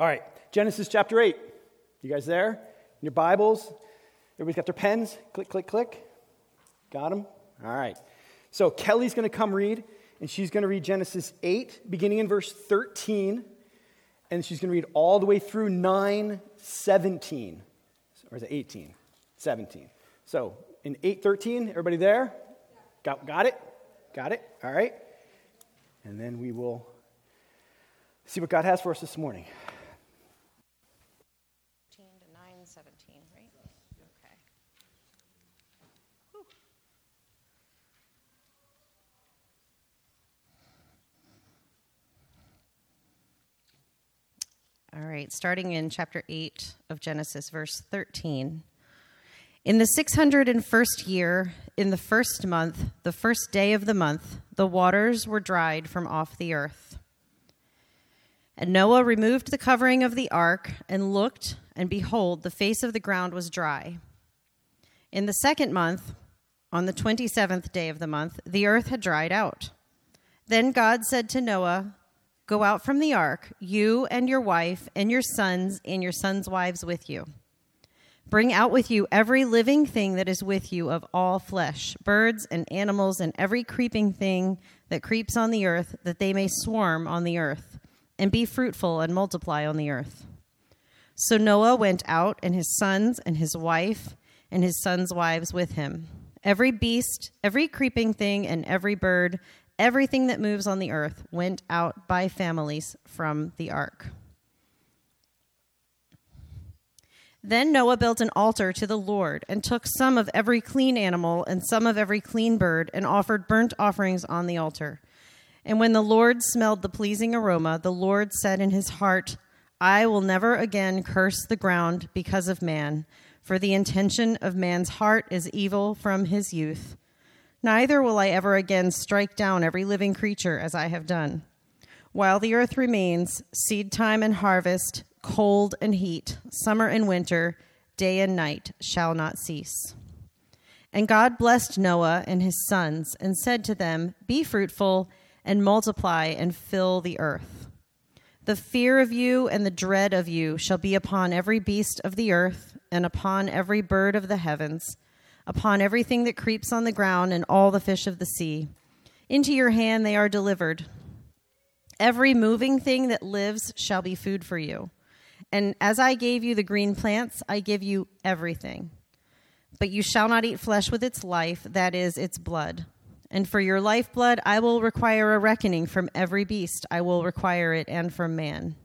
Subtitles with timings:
[0.00, 1.36] All right, Genesis chapter 8.
[2.00, 2.52] You guys there?
[2.52, 2.58] In
[3.02, 3.70] your Bibles?
[4.36, 5.18] Everybody's got their pens?
[5.34, 6.02] Click, click, click.
[6.90, 7.26] Got them?
[7.62, 7.98] All right.
[8.50, 9.84] So Kelly's going to come read,
[10.18, 13.44] and she's going to read Genesis 8, beginning in verse 13,
[14.30, 17.62] and she's going to read all the way through 9, 17.
[18.30, 18.94] Or is it 18?
[19.36, 19.90] 17.
[20.24, 22.32] So in 813, everybody there?
[23.04, 23.60] Got, got it?
[24.14, 24.40] Got it?
[24.64, 24.94] All right.
[26.04, 26.88] And then we will
[28.24, 29.44] see what God has for us this morning.
[32.20, 33.48] to 917, right?
[33.96, 34.34] Okay.
[36.32, 36.44] Whew.
[45.00, 48.62] All right, starting in chapter 8 of Genesis, verse 13.
[49.64, 54.66] In the 601st year, in the first month, the first day of the month, the
[54.66, 56.98] waters were dried from off the earth.
[58.58, 62.92] And Noah removed the covering of the ark and looked, and behold, the face of
[62.92, 63.98] the ground was dry.
[65.10, 66.12] In the second month,
[66.72, 69.70] on the 27th day of the month, the earth had dried out.
[70.46, 71.94] Then God said to Noah,
[72.50, 76.48] Go out from the ark, you and your wife, and your sons, and your sons'
[76.48, 77.26] wives with you.
[78.28, 82.48] Bring out with you every living thing that is with you of all flesh, birds
[82.50, 87.06] and animals, and every creeping thing that creeps on the earth, that they may swarm
[87.06, 87.78] on the earth,
[88.18, 90.26] and be fruitful and multiply on the earth.
[91.14, 94.16] So Noah went out, and his sons, and his wife,
[94.50, 96.08] and his sons' wives with him.
[96.42, 99.38] Every beast, every creeping thing, and every bird,
[99.80, 104.08] everything that moves on the earth went out by families from the ark.
[107.42, 111.42] Then Noah built an altar to the Lord and took some of every clean animal
[111.46, 115.00] and some of every clean bird and offered burnt offerings on the altar.
[115.64, 119.38] And when the Lord smelled the pleasing aroma, the Lord said in his heart,
[119.80, 123.06] I will never again curse the ground because of man,
[123.42, 126.98] for the intention of man's heart is evil from his youth.
[127.62, 131.42] Neither will I ever again strike down every living creature as I have done.
[132.12, 137.58] While the earth remains, seed time and harvest, cold and heat, summer and winter,
[137.96, 139.94] day and night shall not cease.
[140.92, 145.10] And God blessed Noah and his sons and said to them, Be fruitful
[145.44, 147.68] and multiply and fill the earth.
[148.46, 152.16] The fear of you and the dread of you shall be upon every beast of
[152.16, 154.96] the earth and upon every bird of the heavens,
[155.46, 158.68] upon everything that creeps on the ground and all the fish of the sea.
[159.28, 160.86] Into your hand they are delivered.
[161.98, 164.90] Every moving thing that lives shall be food for you.
[165.52, 168.90] And as I gave you the green plants, I give you everything.
[169.78, 172.86] But you shall not eat flesh with its life, that is, its blood.
[173.30, 177.72] And for your lifeblood, I will require a reckoning from every beast, I will require
[177.72, 178.76] it, and from man.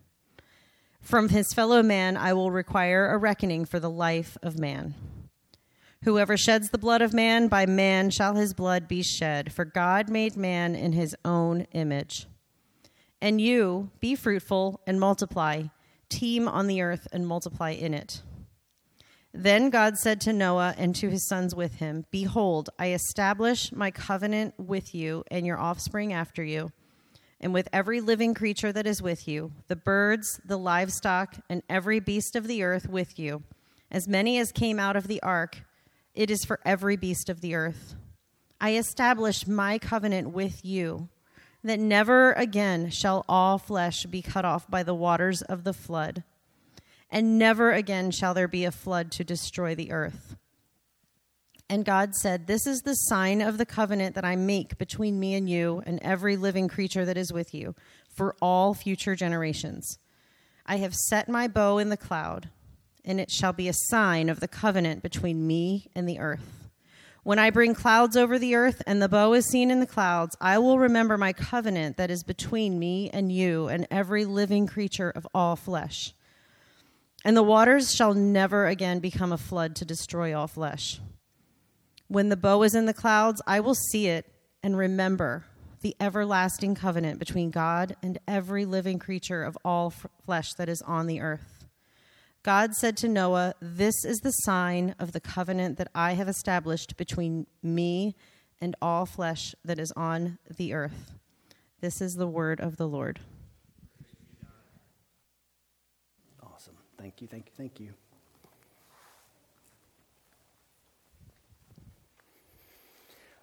[1.02, 4.96] From his fellow man, I will require a reckoning for the life of man.
[6.06, 10.08] Whoever sheds the blood of man, by man shall his blood be shed, for God
[10.08, 12.28] made man in his own image.
[13.20, 15.64] And you, be fruitful and multiply
[16.08, 18.22] teem on the earth and multiply in it.
[19.34, 23.90] Then God said to Noah and to his sons with him Behold, I establish my
[23.90, 26.72] covenant with you and your offspring after you,
[27.42, 32.00] and with every living creature that is with you, the birds, the livestock, and every
[32.00, 33.42] beast of the earth with you,
[33.90, 35.65] as many as came out of the ark.
[36.16, 37.96] It is for every beast of the earth.
[38.60, 41.10] I establish my covenant with you
[41.64, 46.24] that never again shall all flesh be cut off by the waters of the flood,
[47.12, 50.38] and never again shall there be a flood to destroy the earth.
[51.70, 55.34] And God said, This is the sign of the covenant that I make between me
[55.34, 57.76] and you and every living creature that is with you
[58.08, 59.98] for all future generations.
[60.66, 62.50] I have set my bow in the cloud,
[63.06, 66.70] and it shall be a sign of the covenant between me and the earth.
[67.24, 70.36] When I bring clouds over the earth and the bow is seen in the clouds,
[70.40, 75.10] I will remember my covenant that is between me and you and every living creature
[75.10, 76.14] of all flesh.
[77.24, 81.00] And the waters shall never again become a flood to destroy all flesh.
[82.08, 84.32] When the bow is in the clouds, I will see it
[84.62, 85.46] and remember
[85.82, 90.82] the everlasting covenant between God and every living creature of all f- flesh that is
[90.84, 91.55] on the earth.
[92.46, 96.96] God said to Noah, This is the sign of the covenant that I have established
[96.96, 98.14] between me
[98.62, 101.16] and all flesh that is on the earth.
[101.82, 103.20] This is the word of the Lord.
[106.44, 106.76] Awesome.
[107.00, 107.94] Thank you, thank you, thank you.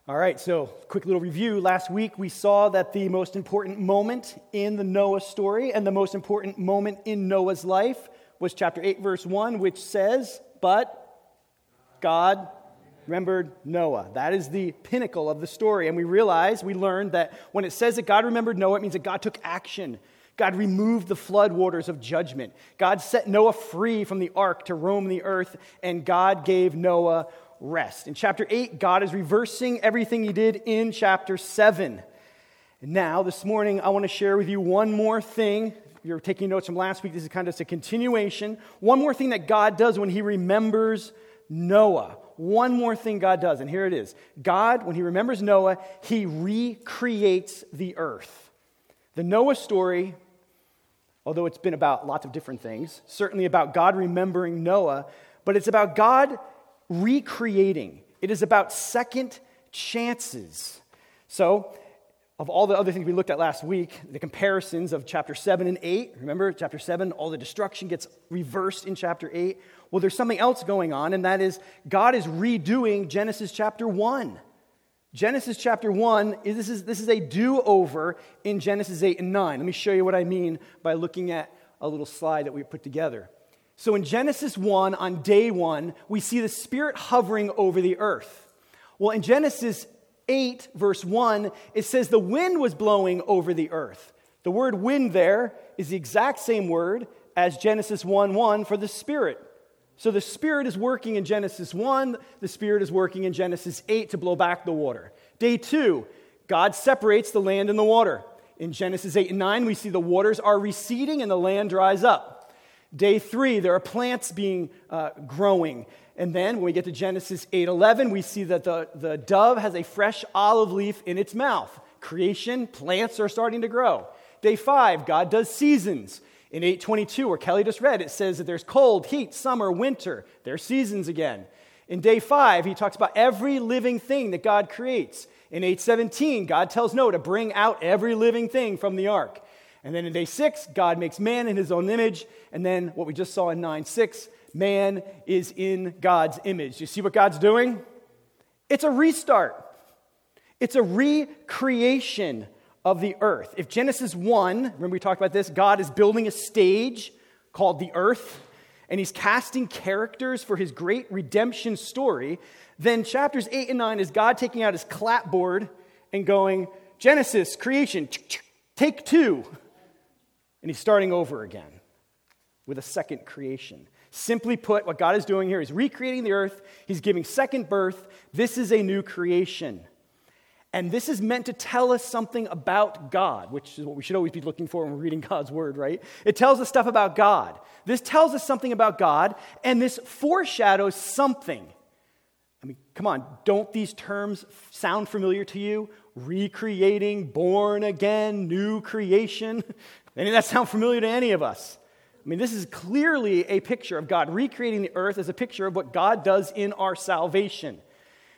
[0.07, 1.61] All right, so quick little review.
[1.61, 5.91] Last week we saw that the most important moment in the Noah story and the
[5.91, 8.09] most important moment in Noah's life
[8.43, 10.99] was chapter 8, verse 1, which says, But
[12.01, 12.49] God
[13.07, 14.09] remembered Noah.
[14.15, 15.87] That is the pinnacle of the story.
[15.87, 18.95] And we realize, we learned that when it says that God remembered Noah, it means
[18.95, 20.01] that God took action.
[20.37, 22.53] God removed the flood waters of judgment.
[22.79, 27.29] God set Noah free from the ark to roam the earth, and God gave Noah
[27.61, 28.09] rest.
[28.09, 32.03] In chapter 8, God is reversing everything he did in chapter 7.
[32.81, 35.75] And now, this morning, I want to share with you one more thing.
[36.05, 38.59] You're taking notes from last week, this is kind of just a continuation.
[38.81, 41.13] One more thing that God does when he remembers
[41.49, 42.17] Noah.
[42.37, 46.27] One more thing God does, and here it is God, when he remembers Noah, he
[46.27, 48.51] recreates the earth.
[49.15, 50.15] The Noah story,
[51.25, 55.07] although it's been about lots of different things, certainly about God remembering Noah,
[55.45, 56.39] but it's about God
[56.89, 58.01] recreating.
[58.21, 59.39] It is about second
[59.71, 60.81] chances.
[61.29, 61.75] So,
[62.39, 65.67] of all the other things we looked at last week, the comparisons of chapter 7
[65.67, 69.61] and 8, remember chapter 7, all the destruction gets reversed in chapter 8.
[69.91, 74.39] Well, there's something else going on, and that is God is redoing Genesis chapter 1.
[75.15, 79.59] Genesis chapter 1, this is, this is a do over in Genesis 8 and 9.
[79.59, 81.53] Let me show you what I mean by looking at
[81.83, 83.29] a little slide that we put together.
[83.77, 88.55] So in Genesis 1, on day 1, we see the Spirit hovering over the earth.
[88.99, 89.87] Well, in Genesis
[90.29, 94.13] 8, verse 1, it says the wind was blowing over the earth.
[94.43, 98.89] The word wind there is the exact same word as Genesis 1 1 for the
[98.89, 99.39] Spirit.
[99.97, 104.11] So the Spirit is working in Genesis 1, the Spirit is working in Genesis 8
[104.11, 105.13] to blow back the water.
[105.39, 106.07] Day 2,
[106.49, 108.23] God separates the land and the water.
[108.59, 112.05] In Genesis 8 and 9, we see the waters are receding and the land dries
[112.05, 112.43] up.
[112.95, 115.87] Day three, there are plants being uh, growing.
[116.17, 119.75] And then when we get to Genesis 8:11, we see that the, the dove has
[119.75, 121.79] a fresh olive leaf in its mouth.
[122.01, 124.07] Creation, plants are starting to grow.
[124.43, 126.21] Day five, God does seasons.
[126.51, 130.27] In 822, where Kelly just read, it says that there's cold, heat, summer, winter.
[130.45, 131.47] There's seasons again.
[131.89, 135.27] In day five, he talks about every living thing that God creates.
[135.51, 139.43] In 817, God tells Noah to bring out every living thing from the ark.
[139.85, 142.27] And then in day six, God makes man in his own image.
[142.53, 146.81] And then what we just saw in 9 6, man is in God's image.
[146.81, 147.81] You see what God's doing?
[148.69, 149.55] It's a restart,
[150.61, 152.47] it's a recreation
[152.85, 153.55] of the earth.
[153.57, 157.13] If Genesis 1, remember we talked about this, God is building a stage
[157.53, 158.41] called the earth,
[158.89, 162.39] and he's casting characters for his great redemption story,
[162.79, 165.69] then chapters 8 and 9 is God taking out his clapboard
[166.13, 166.67] and going,
[166.99, 168.09] Genesis, creation,
[168.77, 169.45] take two.
[170.63, 171.81] And he's starting over again
[172.67, 173.89] with a second creation.
[174.15, 178.07] Simply put, what God is doing here is recreating the earth, He's giving second birth.
[178.35, 179.81] This is a new creation.
[180.75, 184.17] And this is meant to tell us something about God, which is what we should
[184.17, 186.03] always be looking for when we're reading God's word, right?
[186.27, 187.59] It tells us stuff about God.
[187.87, 191.67] This tells us something about God, and this foreshadows something.
[192.63, 195.89] I mean, come on, don't these terms sound familiar to you?
[196.15, 199.65] Recreating, born again, new creation.
[200.19, 201.79] Any of that sound familiar to any of us?
[202.25, 205.67] I mean, this is clearly a picture of God recreating the earth as a picture
[205.67, 207.79] of what God does in our salvation.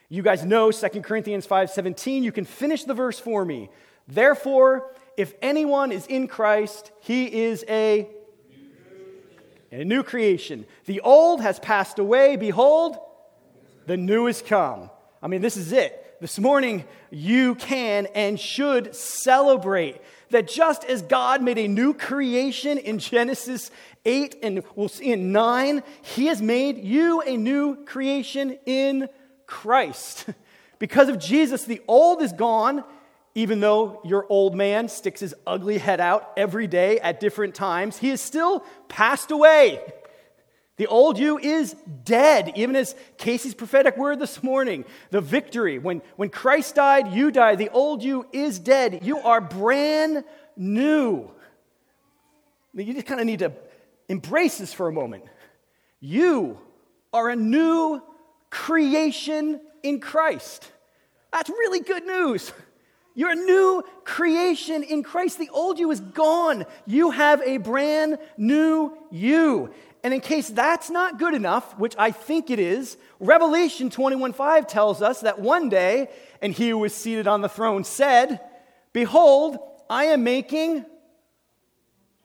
[0.09, 2.23] You guys know 2 Corinthians 5:17.
[2.23, 3.69] You can finish the verse for me.
[4.07, 8.09] Therefore, if anyone is in Christ, he is a
[9.71, 10.65] new a new creation.
[10.85, 12.97] The old has passed away, behold,
[13.85, 14.89] the new has come.
[15.21, 16.01] I mean, this is it.
[16.21, 22.77] This morning, you can and should celebrate that just as God made a new creation
[22.77, 23.71] in Genesis
[24.05, 29.09] 8 and we'll see in 9, He has made you a new creation in
[29.47, 30.25] Christ.
[30.79, 32.83] because of Jesus, the old is gone,
[33.33, 37.97] even though your old man sticks his ugly head out every day at different times,
[37.97, 39.81] he has still passed away.
[40.77, 44.83] The old you is dead, even as Casey's prophetic word this morning.
[45.09, 47.59] The victory, when, when Christ died, you died.
[47.59, 48.99] The old you is dead.
[49.03, 50.25] You are brand
[50.57, 51.31] new.
[52.73, 53.53] You just kind of need to
[54.09, 55.23] embrace this for a moment.
[56.01, 56.59] You
[57.13, 58.01] are a new
[58.49, 60.69] creation in Christ.
[61.31, 62.51] That's really good news.
[63.17, 65.39] You're a new creation in Christ.
[65.39, 66.65] The old you is gone.
[66.85, 69.73] You have a brand new you.
[70.05, 75.01] And in case that's not good enough, which I think it is, Revelation 21:5 tells
[75.01, 76.09] us that one day,
[76.43, 78.39] and he who was seated on the throne said,
[78.93, 79.57] Behold,
[79.89, 80.85] I am making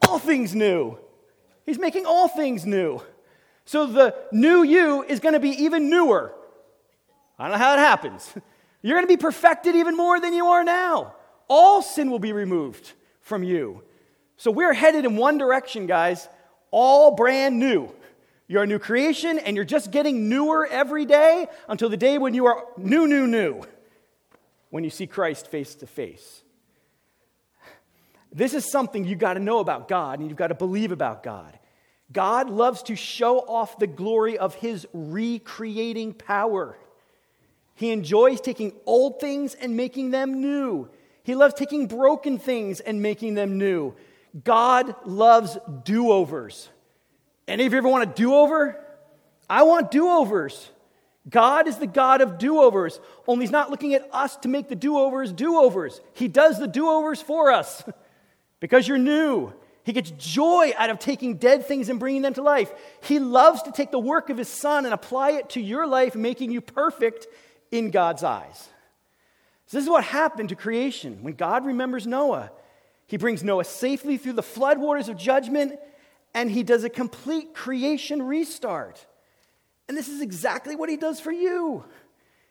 [0.07, 0.99] all things new.
[1.65, 3.01] He's making all things new.
[3.65, 6.35] So the new you is going to be even newer.
[7.39, 8.31] I don't know how it happens.
[8.83, 11.15] You're going to be perfected even more than you are now.
[11.49, 13.85] All sin will be removed from you.
[14.37, 16.29] So we're headed in one direction, guys,
[16.71, 17.91] all brand new.
[18.49, 22.35] You're a new creation, and you're just getting newer every day until the day when
[22.35, 23.63] you are new, new, new,
[24.71, 26.43] when you see Christ face to face.
[28.33, 31.23] This is something you've got to know about God, and you've got to believe about
[31.23, 31.59] God.
[32.13, 36.77] God loves to show off the glory of his recreating power.
[37.75, 40.89] He enjoys taking old things and making them new.
[41.23, 43.95] He loves taking broken things and making them new.
[44.45, 46.69] God loves do overs.
[47.49, 48.79] Any of you ever want a do over?
[49.49, 50.71] I want do overs.
[51.29, 54.69] God is the God of do overs, only He's not looking at us to make
[54.69, 56.01] the do overs do overs.
[56.15, 57.83] He does the do overs for us
[58.61, 59.53] because you're new.
[59.83, 62.73] He gets joy out of taking dead things and bringing them to life.
[63.03, 66.15] He loves to take the work of His Son and apply it to your life,
[66.15, 67.27] making you perfect
[67.71, 68.69] in God's eyes.
[69.67, 71.23] So this is what happened to creation.
[71.23, 72.51] When God remembers Noah,
[73.11, 75.81] he brings Noah safely through the floodwaters of judgment
[76.33, 79.05] and he does a complete creation restart.
[79.89, 81.83] And this is exactly what he does for you.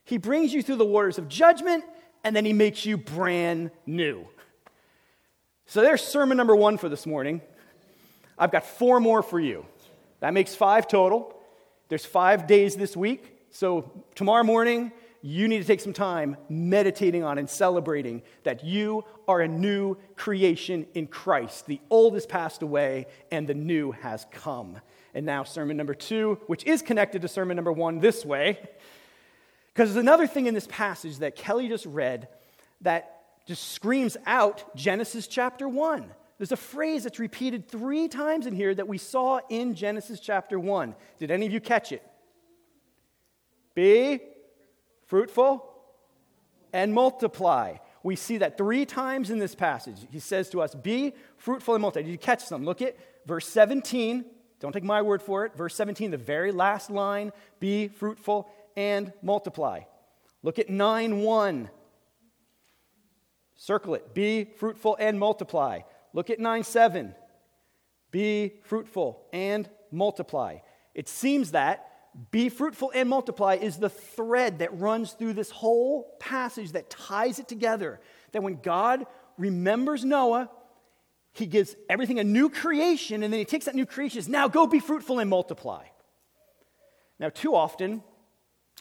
[0.04, 1.86] He brings you through the waters of judgment
[2.25, 4.28] and then he makes you brand new.
[5.66, 7.39] So there's sermon number one for this morning.
[8.38, 9.66] I've got four more for you.
[10.20, 11.34] That makes five total.
[11.88, 13.34] There's five days this week.
[13.51, 19.04] So tomorrow morning, you need to take some time meditating on and celebrating that you
[19.28, 21.66] are a new creation in Christ.
[21.66, 24.80] The old has passed away and the new has come.
[25.14, 28.60] And now, sermon number two, which is connected to sermon number one this way,
[29.74, 32.28] because there's another thing in this passage that Kelly just read
[32.82, 36.12] that just screams out Genesis chapter one.
[36.40, 40.58] There's a phrase that's repeated three times in here that we saw in Genesis chapter
[40.58, 40.96] 1.
[41.18, 42.02] Did any of you catch it?
[43.76, 44.22] Be
[45.10, 45.66] fruitful,
[46.72, 47.75] and multiply.
[48.04, 49.98] We see that three times in this passage.
[50.12, 52.04] He says to us, Be fruitful and multiply.
[52.04, 52.63] Did you catch them?
[52.63, 54.24] Look at verse 17.
[54.60, 55.56] Don't take my word for it.
[55.56, 59.82] Verse 17, the very last line Be fruitful and multiply.
[60.44, 61.70] Look at 9 1.
[63.56, 64.13] Circle it.
[64.13, 65.82] Be fruitful and multiply.
[66.13, 67.16] Look at 9 7.
[68.12, 70.60] Be fruitful and multiply.
[70.94, 71.88] It seems that
[72.32, 77.40] be fruitful and multiply is the thread that runs through this whole passage that ties
[77.40, 78.00] it together.
[78.32, 79.06] That when God
[79.38, 80.50] remembers Noah,
[81.32, 84.32] he gives everything a new creation, and then he takes that new creation, and says,
[84.32, 85.86] now go be fruitful and multiply.
[87.20, 88.04] Now, too often,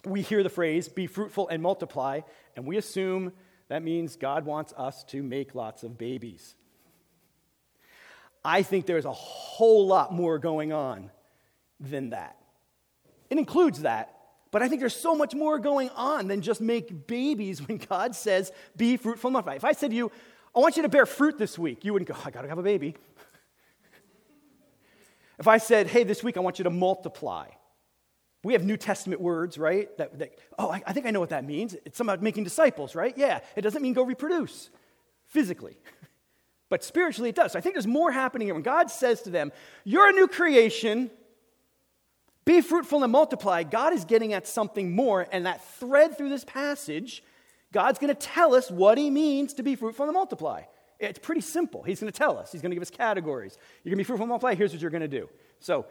[0.04, 2.20] we hear the phrase, be fruitful and multiply,
[2.56, 3.32] and we assume
[3.68, 6.54] that means God wants us to make lots of babies.
[8.44, 11.10] I think there's a whole lot more going on
[11.78, 12.37] than that.
[13.30, 14.14] It includes that.
[14.50, 18.14] But I think there's so much more going on than just make babies when God
[18.14, 19.54] says, be fruitful and multiply.
[19.54, 20.10] If I said to you,
[20.56, 22.62] I want you to bear fruit this week, you wouldn't go, I gotta have a
[22.62, 22.96] baby.
[25.38, 27.48] if I said, hey, this week I want you to multiply,
[28.42, 29.94] we have New Testament words, right?
[29.98, 31.76] That, that oh, I, I think I know what that means.
[31.84, 33.16] It's about making disciples, right?
[33.16, 34.70] Yeah, it doesn't mean go reproduce
[35.26, 35.78] physically.
[36.70, 37.52] But spiritually, it does.
[37.52, 38.54] So I think there's more happening here.
[38.54, 39.52] When God says to them,
[39.84, 41.10] You're a new creation,
[42.48, 43.62] be fruitful and multiply.
[43.62, 47.22] God is getting at something more, and that thread through this passage,
[47.72, 50.62] God's going to tell us what He means to be fruitful and multiply.
[50.98, 51.82] It's pretty simple.
[51.82, 53.58] He's going to tell us, He's going to give us categories.
[53.84, 55.28] You're going to be fruitful and multiply, here's what you're going to do.
[55.60, 55.84] So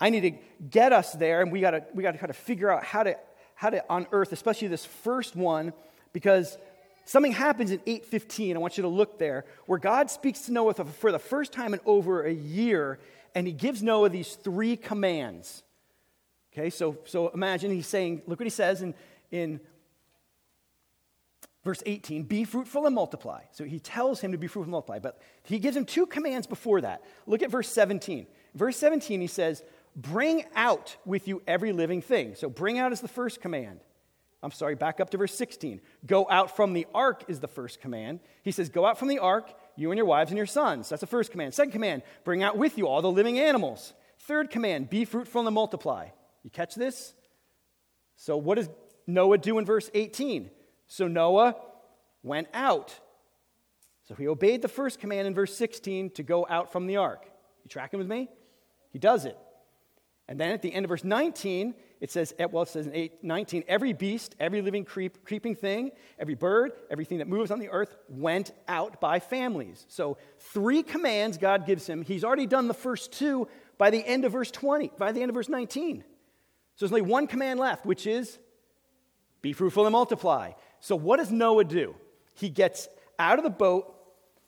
[0.00, 0.30] I need to
[0.70, 3.02] get us there, and we got to we got to kind of figure out how
[3.02, 3.16] to
[3.56, 5.72] how to unearth, especially this first one,
[6.12, 6.58] because
[7.06, 8.54] something happens in 8:15.
[8.54, 11.74] I want you to look there, where God speaks to Noah for the first time
[11.74, 13.00] in over a year,
[13.34, 15.64] and He gives Noah these three commands.
[16.58, 18.92] Okay, so, so imagine he's saying, look what he says in,
[19.30, 19.60] in
[21.64, 23.42] verse 18 be fruitful and multiply.
[23.52, 26.48] So he tells him to be fruitful and multiply, but he gives him two commands
[26.48, 27.04] before that.
[27.28, 28.26] Look at verse 17.
[28.56, 29.62] Verse 17, he says,
[29.94, 32.34] bring out with you every living thing.
[32.34, 33.78] So bring out is the first command.
[34.42, 35.80] I'm sorry, back up to verse 16.
[36.06, 38.18] Go out from the ark is the first command.
[38.42, 40.88] He says, Go out from the ark, you and your wives and your sons.
[40.88, 41.54] That's the first command.
[41.54, 43.92] Second command, bring out with you all the living animals.
[44.20, 46.08] Third command, be fruitful and multiply.
[46.42, 47.14] You catch this?
[48.16, 48.68] So, what does
[49.06, 50.50] Noah do in verse 18?
[50.86, 51.56] So, Noah
[52.22, 52.98] went out.
[54.04, 57.24] So, he obeyed the first command in verse 16 to go out from the ark.
[57.64, 58.28] You tracking with me?
[58.92, 59.36] He does it.
[60.28, 62.94] And then at the end of verse 19, it says, eh, well, it says in
[62.94, 67.58] 8, 19, every beast, every living creep, creeping thing, every bird, everything that moves on
[67.58, 69.86] the earth went out by families.
[69.88, 72.02] So, three commands God gives him.
[72.02, 75.30] He's already done the first two by the end of verse 20, by the end
[75.30, 76.04] of verse 19.
[76.78, 78.38] So there's only one command left, which is
[79.42, 80.52] be fruitful and multiply.
[80.78, 81.96] So, what does Noah do?
[82.34, 82.86] He gets
[83.18, 83.92] out of the boat.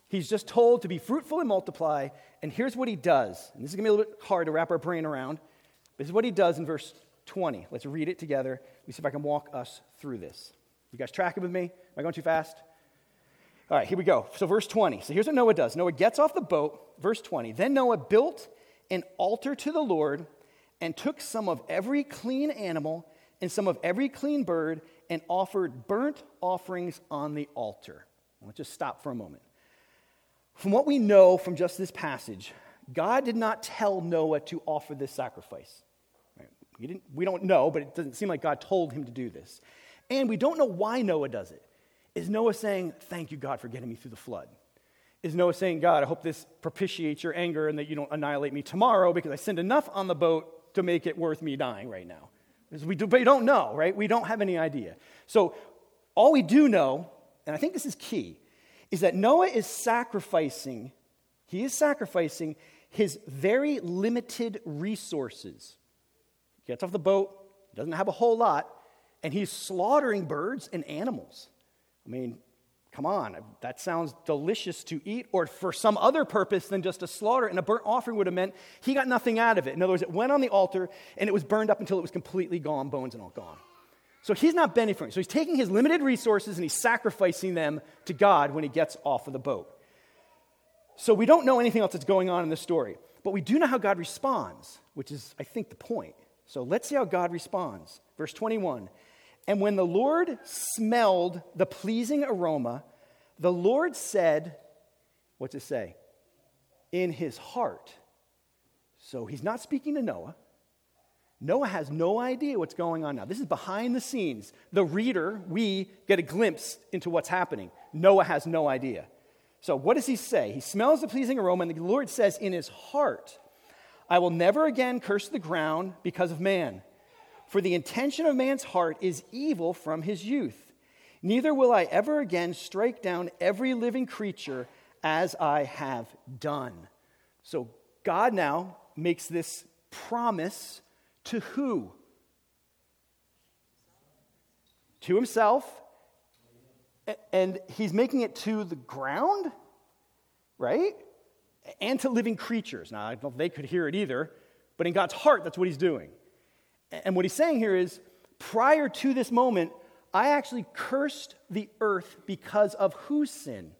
[0.07, 2.07] He's just told to be fruitful and multiply.
[2.41, 3.51] And here's what he does.
[3.53, 5.39] And this is going to be a little bit hard to wrap our brain around.
[5.97, 6.93] This is what he does in verse
[7.25, 7.67] 20.
[7.69, 8.61] Let's read it together.
[8.63, 10.53] Let me see if I can walk us through this.
[10.93, 11.63] You guys tracking with me?
[11.63, 12.55] Am I going too fast?
[13.69, 14.27] All right, here we go.
[14.37, 15.01] So, verse 20.
[15.01, 16.79] So, here's what Noah does Noah gets off the boat.
[17.01, 17.51] Verse 20.
[17.51, 18.47] Then Noah built
[18.89, 20.25] an altar to the Lord
[20.81, 23.07] and took some of every clean animal
[23.39, 28.05] and some of every clean bird and offered burnt offerings on the altar.
[28.41, 29.43] Let's just stop for a moment.
[30.55, 32.53] From what we know from just this passage,
[32.91, 35.83] God did not tell Noah to offer this sacrifice.
[37.13, 39.61] We don't know, but it doesn't seem like God told him to do this.
[40.09, 41.61] And we don't know why Noah does it.
[42.15, 44.47] Is Noah saying, Thank you, God, for getting me through the flood?
[45.21, 48.51] Is Noah saying, God, I hope this propitiates your anger and that you don't annihilate
[48.51, 51.89] me tomorrow because I sinned enough on the boat to make it worth me dying
[51.89, 52.29] right now?
[52.69, 53.95] Because we, do, we don't know, right?
[53.95, 54.95] We don't have any idea.
[55.27, 55.55] So
[56.15, 57.09] all we do know,
[57.45, 58.39] and I think this is key,
[58.91, 60.91] is that Noah is sacrificing,
[61.47, 62.55] he is sacrificing
[62.89, 65.75] his very limited resources.
[66.57, 67.37] He gets off the boat,
[67.75, 68.69] doesn't have a whole lot,
[69.23, 71.49] and he's slaughtering birds and animals.
[72.05, 72.37] I mean,
[72.91, 77.07] come on, that sounds delicious to eat, or for some other purpose than just a
[77.07, 77.47] slaughter.
[77.47, 79.73] And a burnt offering would have meant he got nothing out of it.
[79.73, 82.01] In other words, it went on the altar and it was burned up until it
[82.01, 83.57] was completely gone, bones and all gone.
[84.23, 85.11] So he's not benefiting.
[85.11, 88.97] So he's taking his limited resources and he's sacrificing them to God when he gets
[89.03, 89.67] off of the boat.
[90.95, 93.57] So we don't know anything else that's going on in this story, but we do
[93.57, 96.13] know how God responds, which is, I think, the point.
[96.45, 98.01] So let's see how God responds.
[98.17, 98.89] Verse 21
[99.47, 102.83] And when the Lord smelled the pleasing aroma,
[103.39, 104.55] the Lord said,
[105.37, 105.95] What's it say?
[106.91, 107.91] In his heart.
[108.99, 110.35] So he's not speaking to Noah.
[111.43, 113.25] Noah has no idea what's going on now.
[113.25, 114.53] This is behind the scenes.
[114.71, 117.71] The reader, we get a glimpse into what's happening.
[117.91, 119.05] Noah has no idea.
[119.61, 120.51] So, what does he say?
[120.51, 123.39] He smells the pleasing aroma, and the Lord says in his heart,
[124.07, 126.83] I will never again curse the ground because of man.
[127.51, 130.71] For the intention of man's heart is evil from his youth.
[131.21, 134.69] Neither will I ever again strike down every living creature
[135.03, 136.07] as I have
[136.39, 136.87] done.
[137.43, 137.67] So,
[138.05, 140.79] God now makes this promise
[141.25, 141.91] to who?
[145.01, 145.69] To himself.
[147.33, 149.51] And he's making it to the ground,
[150.57, 150.93] right?
[151.81, 152.93] And to living creatures.
[152.93, 154.31] Now, I don't know if they could hear it either,
[154.77, 156.11] but in God's heart, that's what he's doing.
[156.91, 157.99] And what he's saying here is
[158.39, 159.71] prior to this moment,
[160.13, 163.71] I actually cursed the earth because of whose sin?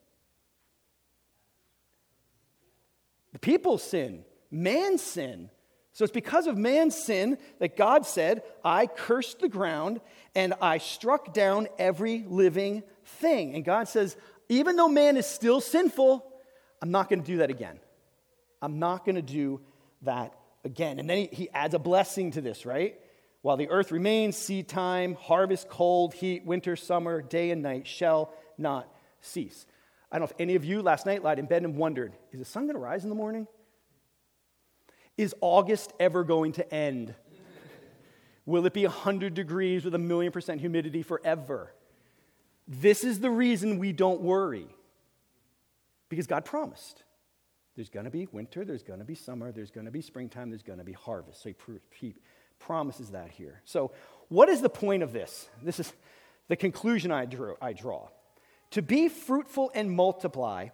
[3.33, 5.49] The people's sin, man's sin.
[5.93, 9.99] So it's because of man's sin that God said, I cursed the ground
[10.35, 13.55] and I struck down every living thing.
[13.55, 14.15] And God says,
[14.47, 16.25] even though man is still sinful,
[16.81, 17.77] I'm not going to do that again.
[18.61, 19.59] I'm not going to do
[20.03, 20.99] that again.
[20.99, 22.99] And then he, he adds a blessing to this, right?
[23.41, 28.33] While the earth remains, seed time, harvest, cold, heat, winter, summer, day and night shall
[28.57, 29.65] not cease.
[30.11, 32.39] I don't know if any of you last night lied in bed and wondered, is
[32.39, 33.47] the sun going to rise in the morning?
[35.17, 37.15] Is August ever going to end?
[38.45, 41.73] Will it be 100 degrees with a million percent humidity forever?
[42.67, 44.67] This is the reason we don't worry.
[46.09, 47.03] Because God promised.
[47.75, 50.49] There's going to be winter, there's going to be summer, there's going to be springtime,
[50.49, 51.41] there's going to be harvest.
[51.41, 51.51] So
[51.95, 52.15] he,
[52.61, 53.61] promises that here.
[53.65, 53.91] So,
[54.29, 55.49] what is the point of this?
[55.61, 55.91] This is
[56.47, 58.07] the conclusion I, drew, I draw.
[58.71, 60.69] To be fruitful and multiply,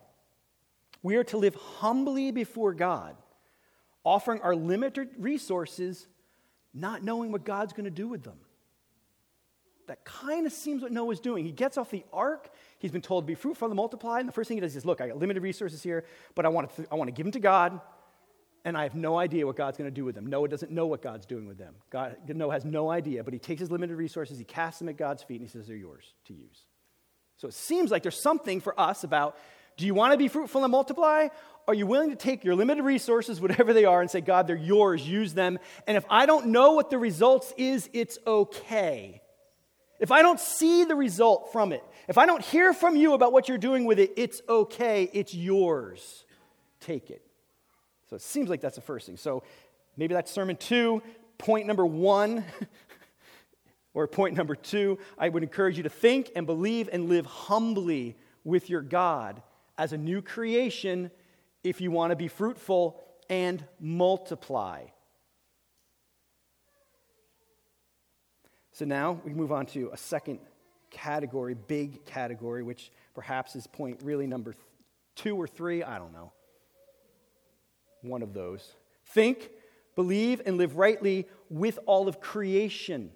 [1.02, 3.16] we are to live humbly before God
[4.04, 6.08] offering our limited resources,
[6.74, 8.38] not knowing what God's going to do with them.
[9.88, 11.44] That kind of seems what Noah's doing.
[11.44, 12.50] He gets off the ark.
[12.80, 14.20] He's been told to be fruitful and multiply.
[14.20, 16.50] And the first thing he does is, look, I got limited resources here, but I
[16.50, 17.82] want to, I want to give them to God,
[18.68, 20.28] and I have no idea what God's going to do with them.
[20.28, 21.74] Noah doesn't know what God's doing with them.
[21.90, 24.98] God, Noah has no idea, but he takes his limited resources, he casts them at
[24.98, 26.66] God's feet, and he says, they're yours to use.
[27.38, 29.38] So it seems like there's something for us about
[29.78, 31.30] do you want to be fruitful and multiply?
[31.66, 34.58] Are you willing to take your limited resources, whatever they are, and say, God, they're
[34.58, 35.60] yours, use them?
[35.86, 39.22] And if I don't know what the results is, it's okay.
[40.00, 43.32] If I don't see the result from it, if I don't hear from you about
[43.32, 45.10] what you're doing with it, it's okay.
[45.14, 46.26] It's yours.
[46.82, 47.22] Take it.
[48.10, 49.18] So it seems like that's the first thing.
[49.18, 49.44] So
[49.98, 51.02] maybe that's sermon two.
[51.38, 52.44] Point number one,
[53.94, 58.16] or point number two, I would encourage you to think and believe and live humbly
[58.44, 59.42] with your God
[59.78, 61.12] as a new creation
[61.64, 64.86] if you want to be fruitful and multiply.
[68.72, 70.40] So now we move on to a second
[70.92, 74.56] category, big category, which perhaps is point really number
[75.16, 75.84] two or three.
[75.84, 76.32] I don't know.
[78.02, 78.74] One of those.
[79.06, 79.50] Think,
[79.96, 83.12] believe, and live rightly with all of creation.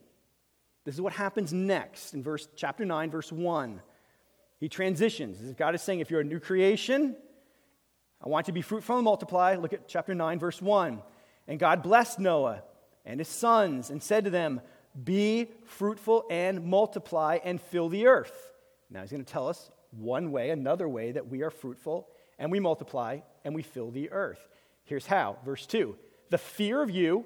[0.85, 3.81] This is what happens next in verse chapter 9, verse 1.
[4.59, 5.39] He transitions.
[5.57, 7.15] God is saying, if you're a new creation,
[8.23, 9.55] I want you to be fruitful and multiply.
[9.55, 11.01] Look at chapter 9, verse 1.
[11.47, 12.63] And God blessed Noah
[13.05, 14.61] and his sons and said to them,
[15.03, 18.53] Be fruitful and multiply and fill the earth.
[18.89, 22.51] Now he's going to tell us one way, another way that we are fruitful and
[22.51, 24.47] we multiply and we fill the earth.
[24.91, 25.37] Here's how.
[25.45, 25.95] Verse 2
[26.31, 27.23] The fear of you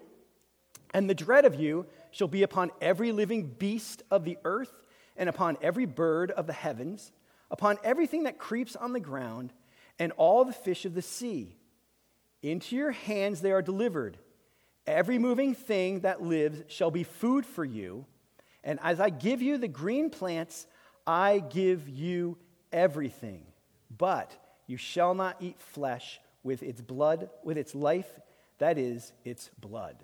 [0.93, 4.71] and the dread of you shall be upon every living beast of the earth
[5.17, 7.11] and upon every bird of the heavens,
[7.49, 9.51] upon everything that creeps on the ground,
[9.97, 11.55] and all the fish of the sea.
[12.43, 14.19] Into your hands they are delivered.
[14.85, 18.05] Every moving thing that lives shall be food for you.
[18.63, 20.67] And as I give you the green plants,
[21.07, 22.37] I give you
[22.71, 23.41] everything.
[23.89, 28.07] But you shall not eat flesh with its blood, with its life,
[28.59, 29.97] that is, its blood.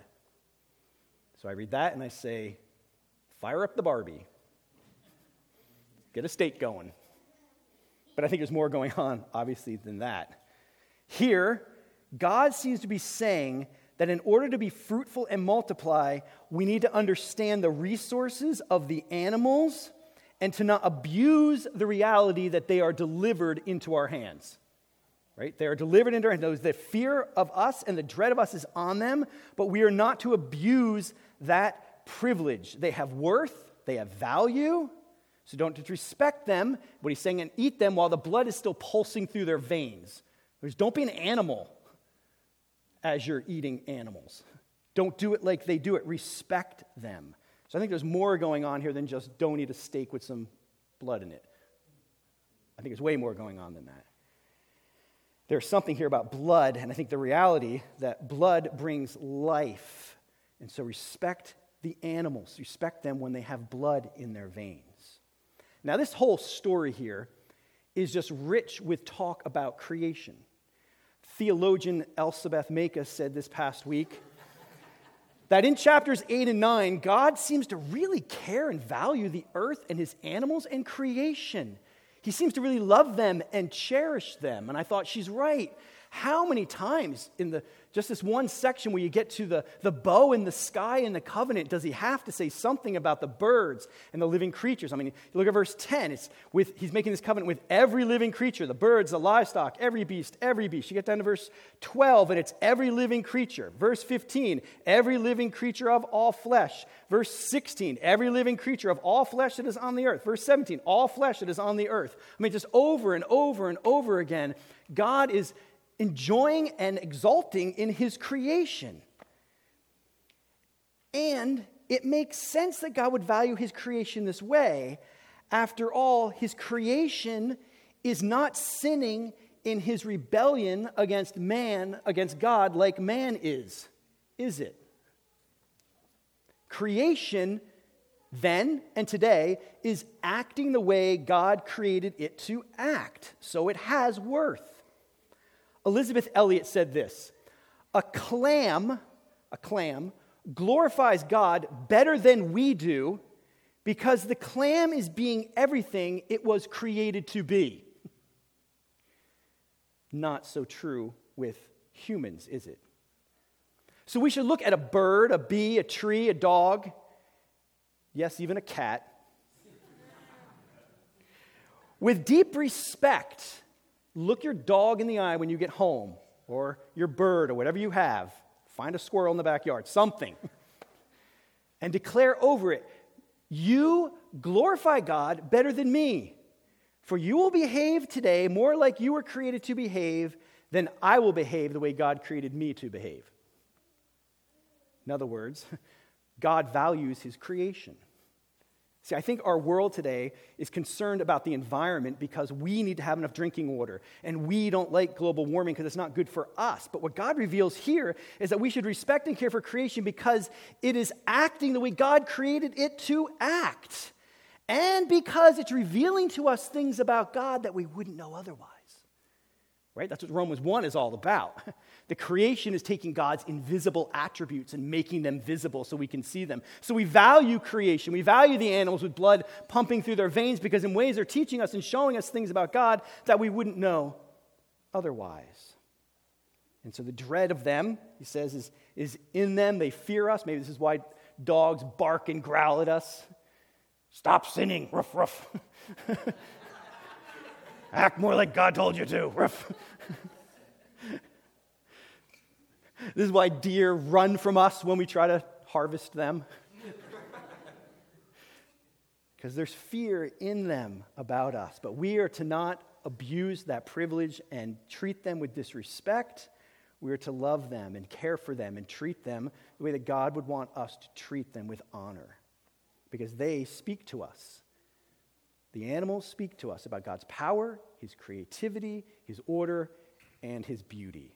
[1.40, 2.58] So I read that and I say,
[3.40, 4.26] fire up the Barbie.
[6.12, 6.92] Get a state going.
[8.14, 10.42] But I think there's more going on, obviously, than that.
[11.06, 11.62] Here,
[12.18, 16.18] God seems to be saying that in order to be fruitful and multiply,
[16.50, 19.92] we need to understand the resources of the animals
[20.40, 24.58] and to not abuse the reality that they are delivered into our hands.
[25.36, 25.56] Right?
[25.56, 26.60] They are delivered into our hands.
[26.60, 29.24] The fear of us and the dread of us is on them,
[29.56, 32.74] but we are not to abuse that privilege.
[32.74, 34.90] They have worth, they have value,
[35.44, 36.78] so don't disrespect them.
[37.00, 40.22] What he's saying, and eat them while the blood is still pulsing through their veins.
[40.60, 41.68] There's, don't be an animal
[43.02, 44.44] as you're eating animals.
[44.94, 46.06] Don't do it like they do it.
[46.06, 47.34] Respect them.
[47.68, 50.22] So I think there's more going on here than just don't eat a steak with
[50.22, 50.46] some
[51.00, 51.44] blood in it.
[52.78, 54.04] I think there's way more going on than that.
[55.52, 60.16] There's something here about blood, and I think the reality that blood brings life.
[60.60, 65.18] And so respect the animals, respect them when they have blood in their veins.
[65.84, 67.28] Now, this whole story here
[67.94, 70.36] is just rich with talk about creation.
[71.36, 74.22] Theologian Elspeth Makes said this past week
[75.50, 79.84] that in chapters 8 and 9, God seems to really care and value the earth
[79.90, 81.78] and his animals and creation.
[82.22, 84.68] He seems to really love them and cherish them.
[84.68, 85.72] And I thought, she's right.
[86.14, 89.90] How many times in the just this one section where you get to the, the
[89.90, 93.26] bow in the sky in the covenant does he have to say something about the
[93.26, 94.92] birds and the living creatures?
[94.92, 98.30] I mean, look at verse 10, it's with he's making this covenant with every living
[98.30, 100.90] creature, the birds, the livestock, every beast, every beast.
[100.90, 101.48] You get down to verse
[101.80, 103.72] 12, and it's every living creature.
[103.80, 106.84] Verse 15, every living creature of all flesh.
[107.08, 110.24] Verse 16, every living creature of all flesh that is on the earth.
[110.24, 112.14] Verse 17, all flesh that is on the earth.
[112.38, 114.54] I mean, just over and over and over again,
[114.92, 115.54] God is
[115.98, 119.02] enjoying and exulting in his creation.
[121.14, 124.98] And it makes sense that God would value his creation this way.
[125.50, 127.58] After all, his creation
[128.02, 129.32] is not sinning
[129.64, 133.88] in his rebellion against man, against God, like man is,
[134.38, 134.76] is it?
[136.68, 137.60] Creation
[138.32, 144.18] then and today is acting the way God created it to act, so it has
[144.18, 144.62] worth.
[145.84, 147.32] Elisabeth Elliot said this
[147.94, 148.98] A clam,
[149.50, 150.12] a clam,
[150.54, 153.20] glorifies God better than we do
[153.84, 157.84] because the clam is being everything it was created to be.
[160.12, 161.58] Not so true with
[161.92, 162.78] humans, is it?
[164.06, 166.90] So we should look at a bird, a bee, a tree, a dog,
[168.12, 169.08] yes, even a cat,
[171.98, 173.61] with deep respect
[174.14, 176.14] Look your dog in the eye when you get home,
[176.46, 178.32] or your bird, or whatever you have.
[178.76, 180.36] Find a squirrel in the backyard, something.
[181.80, 182.88] and declare over it,
[183.48, 186.34] You glorify God better than me.
[187.02, 190.36] For you will behave today more like you were created to behave
[190.70, 193.24] than I will behave the way God created me to behave.
[195.04, 195.66] In other words,
[196.40, 197.96] God values his creation.
[199.04, 203.02] See, I think our world today is concerned about the environment because we need to
[203.02, 204.00] have enough drinking water.
[204.22, 206.88] And we don't like global warming because it's not good for us.
[206.90, 210.50] But what God reveals here is that we should respect and care for creation because
[210.82, 214.12] it is acting the way God created it to act.
[214.68, 218.68] And because it's revealing to us things about God that we wouldn't know otherwise.
[219.94, 220.08] Right?
[220.08, 221.60] That's what Romans 1 is all about.
[222.08, 226.44] The creation is taking God's invisible attributes and making them visible so we can see
[226.44, 226.60] them.
[226.82, 228.12] So we value creation.
[228.12, 231.62] We value the animals with blood pumping through their veins because, in ways, they're teaching
[231.62, 234.16] us and showing us things about God that we wouldn't know
[234.92, 235.74] otherwise.
[236.84, 239.78] And so the dread of them, he says, is, is in them.
[239.78, 240.44] They fear us.
[240.44, 240.98] Maybe this is why
[241.42, 243.22] dogs bark and growl at us.
[244.10, 245.48] Stop sinning, ruff, ruff.
[247.92, 249.50] Act more like God told you to.
[253.14, 256.44] This is why deer run from us when we try to harvest them.
[259.36, 261.80] Because there's fear in them about us.
[261.82, 266.48] But we are to not abuse that privilege and treat them with disrespect.
[267.00, 270.06] We are to love them and care for them and treat them the way that
[270.06, 272.36] God would want us to treat them with honor.
[273.10, 274.61] Because they speak to us.
[275.72, 279.90] The animals speak to us about God's power, His creativity, His order,
[280.42, 281.34] and His beauty.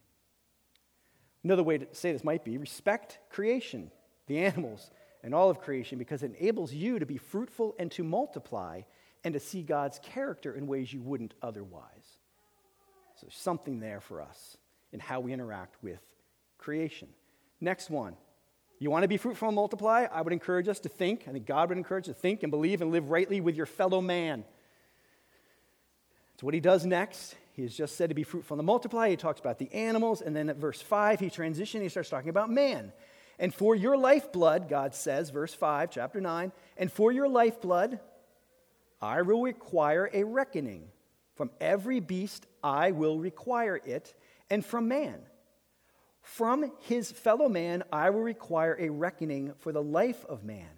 [1.43, 3.91] Another way to say this might be respect creation,
[4.27, 4.91] the animals,
[5.23, 8.83] and all of creation because it enables you to be fruitful and to multiply
[9.25, 12.19] and to see God's character in ways you wouldn't otherwise.
[13.21, 14.57] So something there for us
[14.93, 16.01] in how we interact with
[16.59, 17.09] creation.
[17.61, 18.17] Next one.
[18.79, 20.07] You want to be fruitful and multiply?
[20.11, 22.51] I would encourage us to think, I think God would encourage us to think and
[22.51, 24.45] believe and live rightly with your fellow man.
[26.35, 27.35] It's what he does next.
[27.55, 29.09] He is just said to be fruitful and multiply.
[29.09, 30.21] He talks about the animals.
[30.21, 31.83] And then at verse 5, he transitions.
[31.83, 32.93] He starts talking about man.
[33.39, 37.99] And for your lifeblood, God says, verse 5, chapter 9, and for your lifeblood,
[39.01, 40.89] I will require a reckoning.
[41.35, 44.15] From every beast, I will require it,
[44.49, 45.21] and from man.
[46.27, 50.69] From his fellow man, I will require a reckoning for the life of man.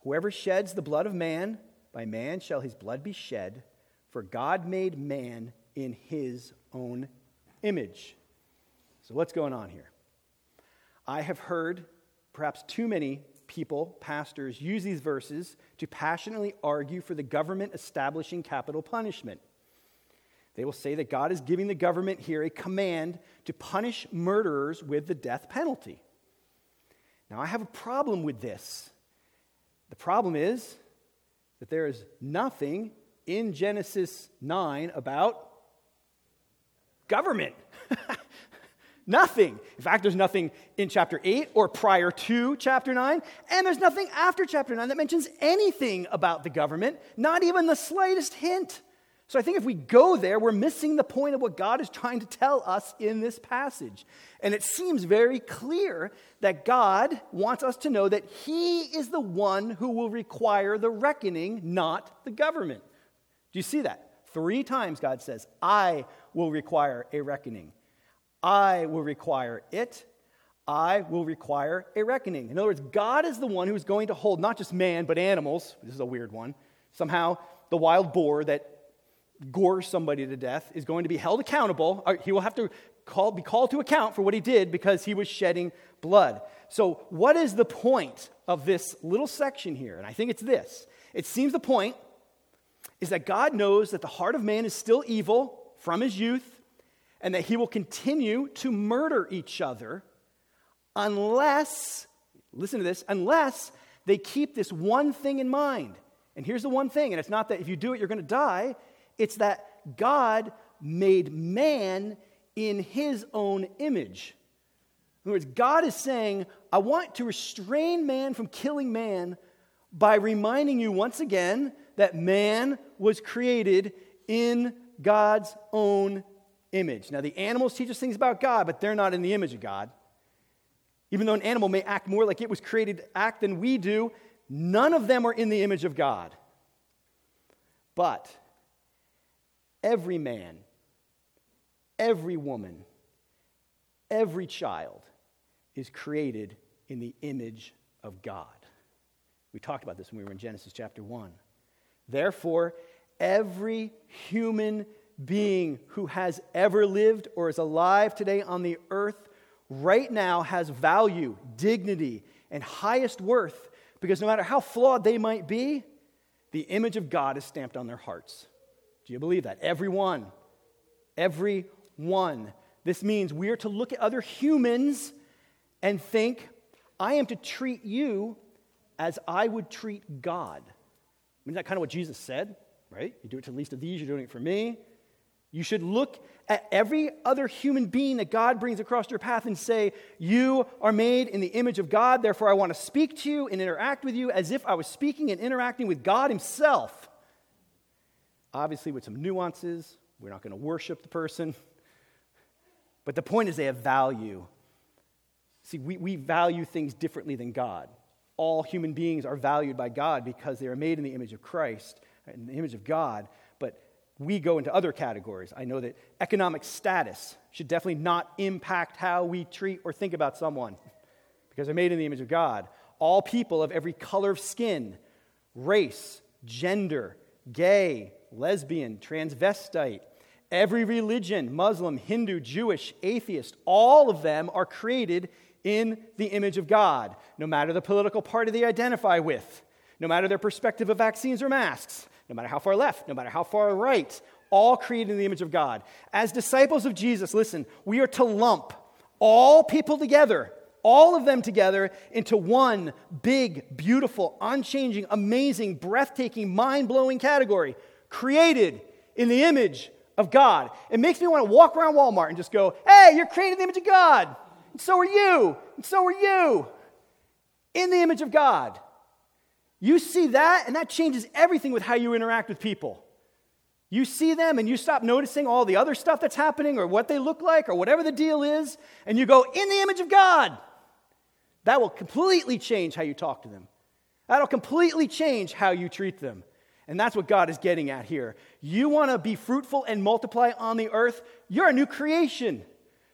[0.00, 1.58] Whoever sheds the blood of man,
[1.92, 3.62] by man shall his blood be shed,
[4.10, 7.06] for God made man in his own
[7.62, 8.16] image.
[9.02, 9.92] So, what's going on here?
[11.06, 11.86] I have heard
[12.32, 18.42] perhaps too many people, pastors, use these verses to passionately argue for the government establishing
[18.42, 19.40] capital punishment.
[20.54, 24.82] They will say that God is giving the government here a command to punish murderers
[24.82, 26.02] with the death penalty.
[27.30, 28.90] Now, I have a problem with this.
[29.90, 30.76] The problem is
[31.60, 32.90] that there is nothing
[33.26, 35.48] in Genesis 9 about
[37.06, 37.54] government.
[39.06, 39.60] nothing.
[39.76, 44.08] In fact, there's nothing in chapter 8 or prior to chapter 9, and there's nothing
[44.14, 48.80] after chapter 9 that mentions anything about the government, not even the slightest hint.
[49.30, 51.88] So I think if we go there, we're missing the point of what God is
[51.88, 54.04] trying to tell us in this passage.
[54.40, 59.20] And it seems very clear that God wants us to know that He is the
[59.20, 62.82] one who will require the reckoning, not the government.
[63.52, 64.04] Do you see that?
[64.34, 67.70] Three times God says, I will require a reckoning.
[68.42, 70.06] I will require it.
[70.66, 72.50] I will require a reckoning.
[72.50, 75.04] In other words, God is the one who is going to hold not just man,
[75.04, 75.76] but animals.
[75.84, 76.56] This is a weird one.
[76.90, 77.38] Somehow,
[77.70, 78.79] the wild boar that
[79.50, 82.02] gores somebody to death is going to be held accountable.
[82.04, 82.70] Uh, he will have to
[83.06, 86.40] call, be called to account for what he did because he was shedding blood.
[86.68, 89.96] So, what is the point of this little section here?
[89.96, 91.96] And I think it's this it seems the point
[93.00, 96.60] is that God knows that the heart of man is still evil from his youth,
[97.20, 100.02] and that he will continue to murder each other
[100.94, 102.06] unless,
[102.52, 103.72] listen to this, unless
[104.06, 105.94] they keep this one thing in mind.
[106.36, 108.18] And here's the one thing, and it's not that if you do it, you're going
[108.18, 108.76] to die,
[109.20, 112.16] it's that God made man
[112.56, 114.34] in his own image.
[115.24, 119.36] In other words, God is saying, I want to restrain man from killing man
[119.92, 123.92] by reminding you once again that man was created
[124.26, 126.24] in God's own
[126.72, 127.10] image.
[127.10, 129.60] Now, the animals teach us things about God, but they're not in the image of
[129.60, 129.90] God.
[131.10, 133.76] Even though an animal may act more like it was created to act than we
[133.76, 134.12] do,
[134.48, 136.34] none of them are in the image of God.
[137.94, 138.34] But
[139.82, 140.58] every man,
[141.98, 142.84] every woman,
[144.10, 145.02] every child
[145.74, 146.56] is created
[146.88, 148.46] in the image of God.
[149.52, 151.30] We talked about this when we were in Genesis chapter 1.
[152.08, 152.74] Therefore,
[153.18, 154.86] every human
[155.24, 159.28] being who has ever lived or is alive today on the earth
[159.68, 165.46] right now has value, dignity, and highest worth because no matter how flawed they might
[165.46, 165.84] be,
[166.52, 168.46] the image of God is stamped on their hearts.
[169.10, 169.58] Do you believe that?
[169.60, 170.26] Everyone.
[171.16, 172.52] Every one.
[172.84, 175.12] This means we are to look at other humans
[175.82, 176.48] and think,
[177.00, 178.36] I am to treat you
[179.00, 180.62] as I would treat God.
[181.44, 182.54] Isn't that kind of what Jesus said?
[182.88, 183.12] right?
[183.24, 184.78] You do it to the least of these, you're doing it for me.
[185.50, 189.58] You should look at every other human being that God brings across your path and
[189.58, 193.30] say, You are made in the image of God, therefore I want to speak to
[193.30, 197.09] you and interact with you as if I was speaking and interacting with God Himself.
[198.52, 201.54] Obviously, with some nuances, we're not going to worship the person.
[203.06, 204.46] But the point is, they have value.
[205.62, 207.88] See, we, we value things differently than God.
[208.36, 211.42] All human beings are valued by God because they are made in the image of
[211.42, 211.98] Christ,
[212.32, 213.26] in the image of God.
[213.58, 213.82] But
[214.18, 215.52] we go into other categories.
[215.56, 220.36] I know that economic status should definitely not impact how we treat or think about
[220.36, 220.76] someone
[221.48, 222.68] because they're made in the image of God.
[222.98, 224.96] All people of every color of skin,
[225.54, 227.16] race, gender,
[227.50, 230.00] gay, lesbian, transvestite,
[230.50, 235.28] every religion, Muslim, Hindu, Jewish, atheist, all of them are created
[235.64, 239.62] in the image of God, no matter the political party they identify with,
[239.98, 243.30] no matter their perspective of vaccines or masks, no matter how far left, no matter
[243.30, 245.82] how far right, all created in the image of God.
[246.12, 248.72] As disciples of Jesus, listen, we are to lump
[249.18, 256.88] all people together, all of them together, into one big, beautiful, unchanging, amazing, breathtaking, mind
[256.88, 257.76] blowing category
[258.10, 258.82] created
[259.16, 260.70] in the image of God.
[260.90, 263.58] It makes me want to walk around Walmart and just go, hey, you're created in
[263.58, 264.36] the image of God.
[264.72, 265.56] And so are you.
[265.76, 266.66] And so are you.
[267.72, 268.78] In the image of God.
[269.80, 273.02] You see that, and that changes everything with how you interact with people.
[273.88, 277.08] You see them and you stop noticing all the other stuff that's happening or what
[277.08, 280.08] they look like or whatever the deal is, and you go, in the image of
[280.08, 280.58] God.
[281.64, 283.68] That will completely change how you talk to them.
[284.28, 286.44] That'll completely change how you treat them.
[286.90, 288.34] And that's what God is getting at here.
[288.60, 292.64] You want to be fruitful and multiply on the earth, you're a new creation.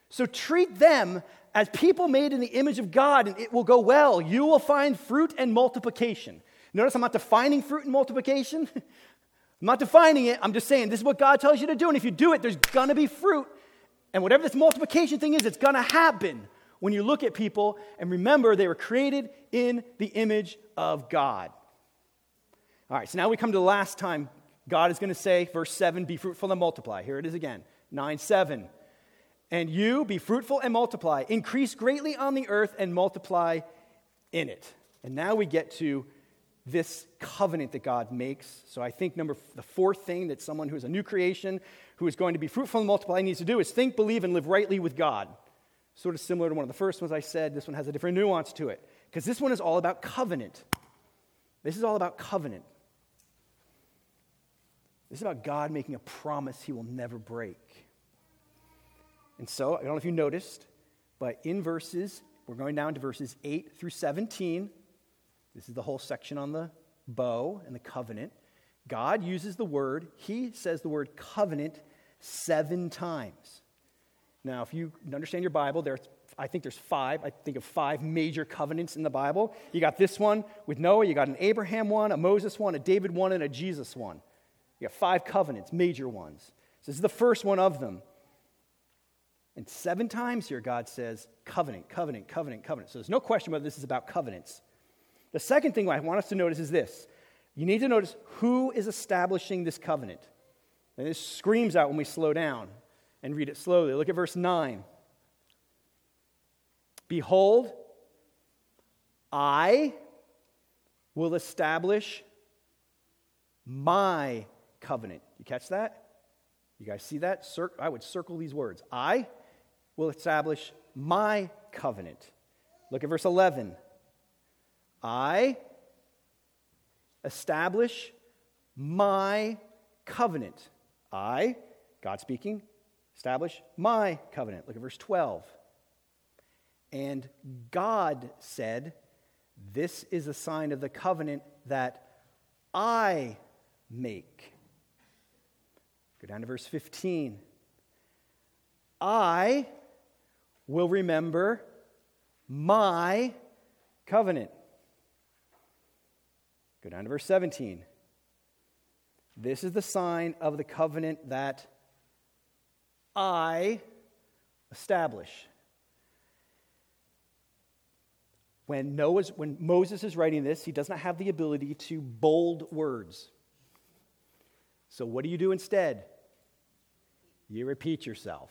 [0.08, 1.22] So treat them
[1.54, 4.18] as people made in the image of God, and it will go well.
[4.18, 6.40] You will find fruit and multiplication.
[6.72, 8.66] Notice I'm not defining fruit and multiplication.
[8.74, 8.82] I'm
[9.60, 10.38] not defining it.
[10.40, 11.88] I'm just saying this is what God tells you to do.
[11.88, 13.46] And if you do it, there's going to be fruit.
[14.14, 16.48] And whatever this multiplication thing is, it's going to happen
[16.80, 21.50] when you look at people and remember they were created in the image of God.
[22.88, 24.28] All right, so now we come to the last time
[24.68, 27.02] God is going to say, verse 7, be fruitful and multiply.
[27.02, 28.68] Here it is again 9 7.
[29.50, 33.60] And you be fruitful and multiply, increase greatly on the earth and multiply
[34.32, 34.72] in it.
[35.02, 36.06] And now we get to
[36.64, 38.62] this covenant that God makes.
[38.68, 41.60] So I think number the fourth thing that someone who is a new creation,
[41.96, 44.32] who is going to be fruitful and multiply, needs to do is think, believe, and
[44.32, 45.28] live rightly with God.
[45.94, 47.54] Sort of similar to one of the first ones I said.
[47.54, 50.62] This one has a different nuance to it because this one is all about covenant.
[51.62, 52.64] This is all about covenant.
[55.10, 57.58] This is about God making a promise he will never break.
[59.38, 60.66] And so, I don't know if you noticed,
[61.18, 64.70] but in verses, we're going down to verses 8 through 17.
[65.54, 66.70] This is the whole section on the
[67.06, 68.32] bow and the covenant.
[68.88, 71.80] God uses the word, he says the word covenant
[72.20, 73.62] seven times.
[74.44, 76.00] Now, if you understand your Bible, there's,
[76.38, 77.24] I think there's five.
[77.24, 79.54] I think of five major covenants in the Bible.
[79.72, 82.78] You got this one with Noah, you got an Abraham one, a Moses one, a
[82.78, 84.20] David one, and a Jesus one.
[84.80, 86.52] You got five covenants, major ones.
[86.84, 88.02] This is the first one of them.
[89.56, 92.90] And seven times here, God says, covenant, covenant, covenant, covenant.
[92.90, 94.60] So there's no question whether this is about covenants.
[95.32, 97.06] The second thing I want us to notice is this
[97.54, 100.20] you need to notice who is establishing this covenant.
[100.98, 102.68] And this screams out when we slow down
[103.22, 103.94] and read it slowly.
[103.94, 104.84] Look at verse 9.
[107.08, 107.72] Behold,
[109.32, 109.94] I
[111.14, 112.22] will establish
[113.64, 114.46] my
[114.86, 115.22] covenant.
[115.38, 116.04] You catch that?
[116.78, 117.44] You guys see that?
[117.44, 118.82] Cir- I would circle these words.
[118.92, 119.26] I
[119.96, 122.30] will establish my covenant.
[122.92, 123.74] Look at verse 11.
[125.02, 125.56] I
[127.24, 128.12] establish
[128.76, 129.56] my
[130.04, 130.70] covenant.
[131.12, 131.56] I,
[132.00, 132.62] God speaking,
[133.16, 134.68] establish my covenant.
[134.68, 135.44] Look at verse 12.
[136.92, 137.28] And
[137.72, 138.92] God said,
[139.72, 142.02] This is a sign of the covenant that
[142.72, 143.38] I
[143.90, 144.52] make.
[146.26, 147.38] Down to verse 15.
[149.00, 149.66] I
[150.66, 151.62] will remember
[152.48, 153.32] my
[154.06, 154.50] covenant.
[156.82, 157.84] Go down to verse 17.
[159.36, 161.64] This is the sign of the covenant that
[163.14, 163.80] I
[164.72, 165.30] establish.
[168.66, 172.72] When, Noah's, when Moses is writing this, he does not have the ability to bold
[172.72, 173.30] words.
[174.88, 176.04] So, what do you do instead?
[177.48, 178.50] You repeat yourself.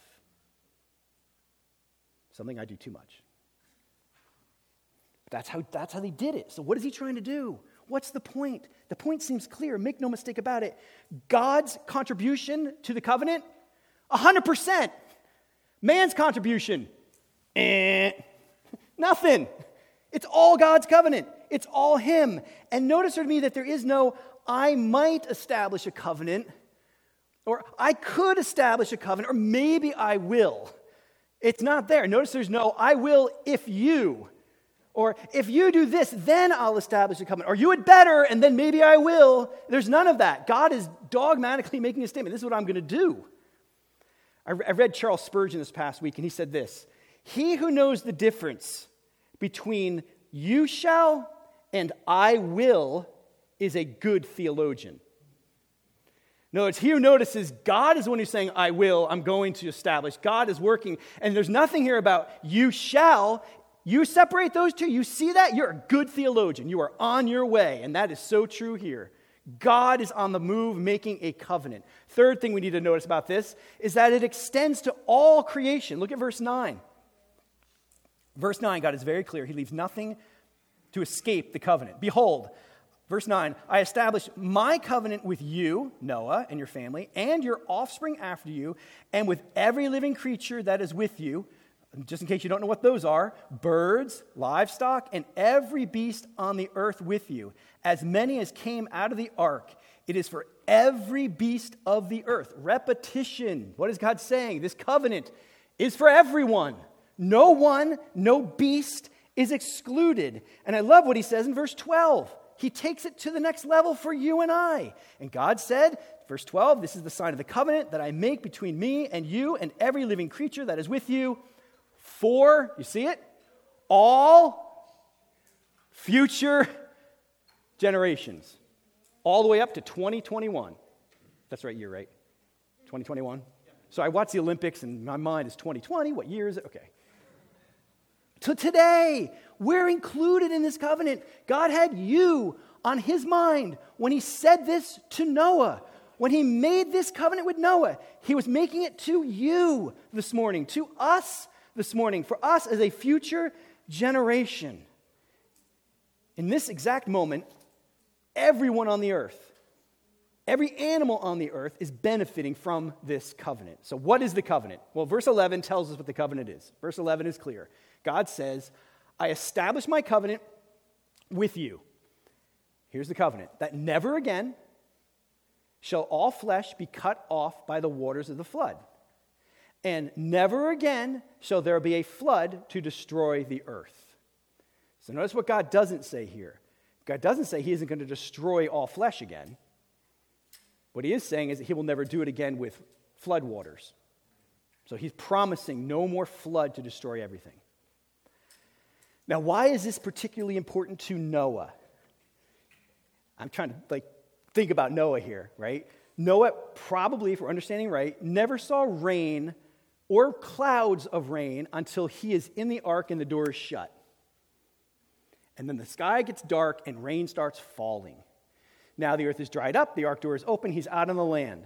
[2.31, 3.23] Something I do too much.
[5.31, 6.51] That's how, that's how they did it.
[6.51, 7.59] So, what is he trying to do?
[7.87, 8.67] What's the point?
[8.89, 9.77] The point seems clear.
[9.77, 10.77] Make no mistake about it.
[11.27, 13.43] God's contribution to the covenant
[14.11, 14.89] 100%.
[15.81, 16.87] Man's contribution,
[17.55, 18.11] eh,
[18.97, 19.47] nothing.
[20.11, 21.27] It's all God's covenant.
[21.49, 22.41] It's all Him.
[22.71, 24.15] And notice with me that there is no,
[24.47, 26.47] I might establish a covenant,
[27.45, 30.73] or I could establish a covenant, or maybe I will.
[31.41, 32.07] It's not there.
[32.07, 34.29] Notice there's no, I will if you.
[34.93, 37.49] Or if you do this, then I'll establish a covenant.
[37.49, 39.51] Or you had better, and then maybe I will.
[39.69, 40.47] There's none of that.
[40.47, 42.33] God is dogmatically making a statement.
[42.33, 43.25] This is what I'm going to do.
[44.47, 46.85] I read Charles Spurgeon this past week, and he said this
[47.23, 48.87] He who knows the difference
[49.39, 51.29] between you shall
[51.73, 53.09] and I will
[53.59, 54.99] is a good theologian.
[56.55, 59.67] No, it's here notices God is the one who's saying, I will, I'm going to
[59.67, 60.15] establish.
[60.15, 60.97] God is working.
[61.19, 63.43] And there's nothing here about you shall.
[63.83, 65.53] You separate those two, you see that?
[65.53, 66.69] You're a good theologian.
[66.69, 67.81] You are on your way.
[67.83, 69.11] And that is so true here.
[69.59, 71.83] God is on the move making a covenant.
[72.07, 75.99] Third thing we need to notice about this is that it extends to all creation.
[75.99, 76.79] Look at verse 9.
[78.37, 79.45] Verse 9, God is very clear.
[79.45, 80.15] He leaves nothing
[80.93, 81.99] to escape the covenant.
[81.99, 82.47] Behold,
[83.07, 88.17] Verse 9, I establish my covenant with you, Noah, and your family, and your offspring
[88.19, 88.75] after you,
[89.13, 91.45] and with every living creature that is with you.
[92.05, 96.57] Just in case you don't know what those are birds, livestock, and every beast on
[96.57, 97.53] the earth with you,
[97.83, 99.73] as many as came out of the ark.
[100.07, 102.53] It is for every beast of the earth.
[102.57, 103.73] Repetition.
[103.77, 104.61] What is God saying?
[104.61, 105.31] This covenant
[105.77, 106.75] is for everyone.
[107.17, 110.41] No one, no beast is excluded.
[110.65, 113.65] And I love what he says in verse 12 he takes it to the next
[113.65, 114.93] level for you and I.
[115.19, 115.97] And God said,
[116.27, 119.25] verse 12, this is the sign of the covenant that I make between me and
[119.25, 121.37] you and every living creature that is with you
[121.97, 123.21] for, you see it?
[123.89, 124.65] All
[125.91, 126.67] future
[127.77, 128.57] generations.
[129.23, 130.75] All the way up to 2021.
[131.49, 132.09] That's right year, right?
[132.85, 133.41] 2021?
[133.89, 136.13] So I watch the Olympics and my mind is 2020.
[136.13, 136.65] What year is it?
[136.65, 136.89] Okay.
[138.41, 141.23] To today, we're included in this covenant.
[141.47, 145.81] God had you on his mind when he said this to Noah.
[146.17, 150.65] When he made this covenant with Noah, he was making it to you this morning,
[150.67, 153.51] to us this morning, for us as a future
[153.89, 154.81] generation.
[156.37, 157.45] In this exact moment,
[158.35, 159.39] everyone on the earth,
[160.47, 163.79] every animal on the earth is benefiting from this covenant.
[163.81, 164.81] So, what is the covenant?
[164.93, 166.71] Well, verse 11 tells us what the covenant is.
[166.81, 167.69] Verse 11 is clear.
[168.03, 168.71] God says,
[169.19, 170.41] I establish my covenant
[171.31, 171.81] with you.
[172.89, 174.55] Here's the covenant that never again
[175.79, 178.77] shall all flesh be cut off by the waters of the flood.
[179.83, 184.15] And never again shall there be a flood to destroy the earth.
[185.01, 186.59] So notice what God doesn't say here.
[187.05, 189.57] God doesn't say he isn't going to destroy all flesh again.
[190.93, 192.81] What he is saying is that he will never do it again with
[193.17, 193.93] flood waters.
[194.85, 197.53] So he's promising no more flood to destroy everything.
[199.27, 201.73] Now, why is this particularly important to Noah?
[203.37, 204.05] I'm trying to like
[204.53, 205.87] think about Noah here, right?
[206.17, 209.53] Noah probably, if we're understanding right, never saw rain
[210.07, 213.91] or clouds of rain until he is in the ark and the door is shut.
[215.57, 218.17] And then the sky gets dark and rain starts falling.
[218.97, 221.25] Now the earth is dried up, the ark door is open, he's out on the
[221.25, 221.65] land.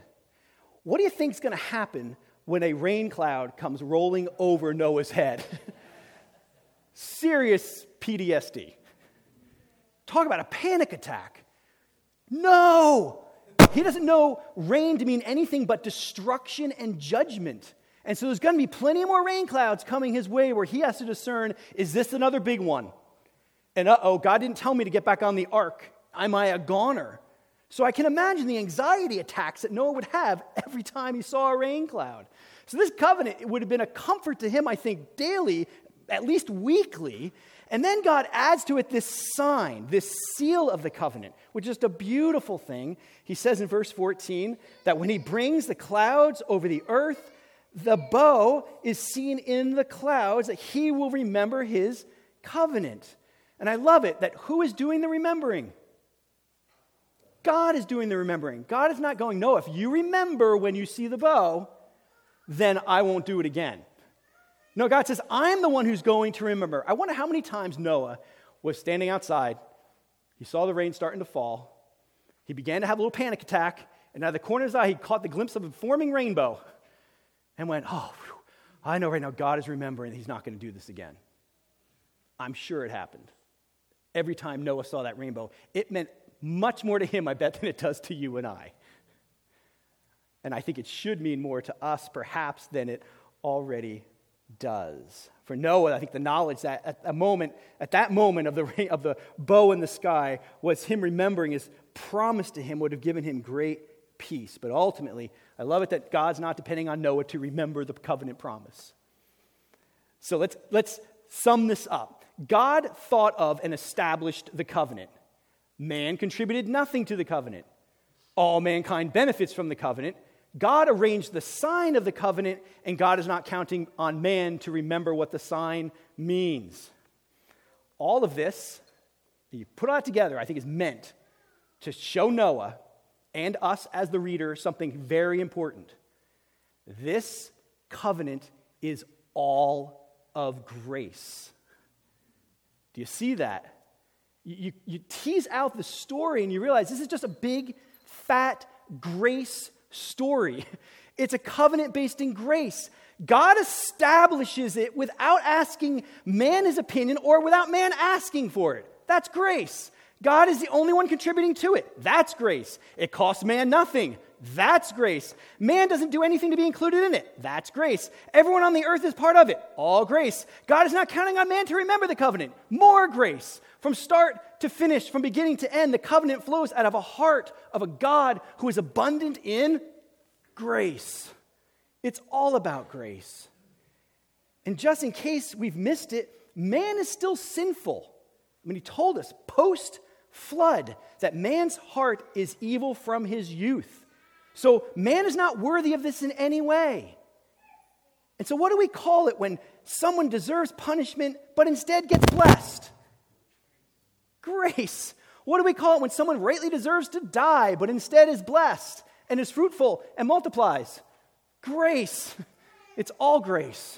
[0.84, 4.74] What do you think is going to happen when a rain cloud comes rolling over
[4.74, 5.44] Noah's head?
[7.00, 8.74] serious PTSD.
[10.06, 11.46] Talk about a panic attack.
[12.30, 13.26] No!
[13.72, 17.74] He doesn't know rain to mean anything but destruction and judgment.
[18.04, 20.82] And so there's going to be plenty more rain clouds coming his way where he
[20.82, 22.92] has to discern is this another big one?
[23.76, 25.90] And uh oh, God didn't tell me to get back on the ark.
[26.14, 27.22] Am I a goner?
[27.70, 31.52] So I can imagine the anxiety attacks that Noah would have every time he saw
[31.52, 32.26] a rain cloud.
[32.66, 35.68] So this covenant would have been a comfort to him, I think, daily
[36.12, 37.34] at least weekly.
[37.72, 41.70] And then God adds to it this sign, this seal of the covenant, which is
[41.70, 42.98] just a beautiful thing.
[43.24, 47.32] He says in verse 14 that when he brings the clouds over the earth,
[47.76, 52.06] the bow is seen in the clouds, that he will remember his
[52.42, 53.16] covenant.
[53.60, 55.74] And I love it that who is doing the remembering?
[57.44, 58.66] God is doing the remembering.
[58.68, 61.70] God is not going, no, if you remember when you see the bow,
[62.48, 63.82] then I won't do it again.
[64.76, 66.84] No, God says, I'm the one who's going to remember.
[66.88, 68.20] I wonder how many times Noah
[68.62, 69.58] was standing outside.
[70.38, 71.76] He saw the rain starting to fall.
[72.46, 73.88] He began to have a little panic attack.
[74.14, 76.12] And out of the corner of his eye, he caught the glimpse of a forming
[76.12, 76.60] rainbow
[77.58, 78.36] and went, Oh, whew,
[78.84, 81.16] I know right now God is remembering he's not going to do this again.
[82.40, 83.32] I'm sure it happened.
[84.16, 86.10] Every time Noah saw that rainbow, it meant
[86.42, 88.72] much more to him, I bet, than it does to you and I.
[90.44, 93.04] And I think it should mean more to us, perhaps, than it
[93.44, 94.04] already
[94.58, 95.30] does.
[95.46, 98.90] For Noah, I think the knowledge that at a moment, at that moment of the,
[98.92, 103.02] of the bow in the sky, was him remembering his promise to him would have
[103.02, 103.82] given him great
[104.18, 104.58] peace.
[104.60, 108.38] But ultimately, I love it that God's not depending on Noah to remember the covenant
[108.38, 108.94] promise.
[110.20, 112.26] So let's, let's sum this up.
[112.48, 115.10] God thought of and established the covenant.
[115.78, 117.66] Man contributed nothing to the covenant.
[118.36, 120.16] All mankind benefits from the covenant.
[120.58, 124.72] God arranged the sign of the covenant, and God is not counting on man to
[124.72, 126.90] remember what the sign means.
[128.00, 128.82] All of this,
[129.52, 131.14] you put it together, I think is meant
[131.82, 132.78] to show Noah
[133.34, 135.94] and us as the reader something very important.
[136.88, 137.52] This
[137.90, 138.50] covenant
[138.82, 141.52] is all of grace.
[142.94, 143.76] Do you see that?
[144.44, 147.76] You, you, tease out the story and you realize this is just a big,
[148.06, 148.66] fat
[149.00, 150.66] grace story.
[151.18, 152.90] It's a covenant based in grace.
[153.26, 158.86] God establishes it without asking man his opinion or without man asking for it.
[159.08, 159.92] That's grace.
[160.22, 162.02] God is the only one contributing to it.
[162.02, 162.80] That's grace.
[162.96, 164.18] It costs man nothing.
[164.56, 165.36] That's grace.
[165.60, 167.42] Man doesn't do anything to be included in it.
[167.42, 168.10] That's grace.
[168.34, 169.60] Everyone on the earth is part of it.
[169.76, 170.46] All grace.
[170.66, 172.54] God is not counting on man to remember the covenant.
[172.70, 173.60] More grace.
[173.82, 177.52] From start to finish, from beginning to end, the covenant flows out of a heart
[177.74, 179.82] of a God who is abundant in
[180.56, 181.30] grace.
[182.02, 183.48] It's all about grace.
[184.66, 188.10] And just in case we've missed it, man is still sinful.
[188.64, 190.00] I mean, he told us post
[190.32, 194.06] flood that man's heart is evil from his youth.
[194.54, 197.18] So man is not worthy of this in any way.
[198.38, 202.90] And so, what do we call it when someone deserves punishment but instead gets blessed?
[204.42, 205.14] Grace.
[205.46, 209.04] What do we call it when someone rightly deserves to die but instead is blessed?
[209.30, 211.02] and is fruitful and multiplies.
[211.62, 212.36] Grace.
[212.98, 213.98] It's all grace.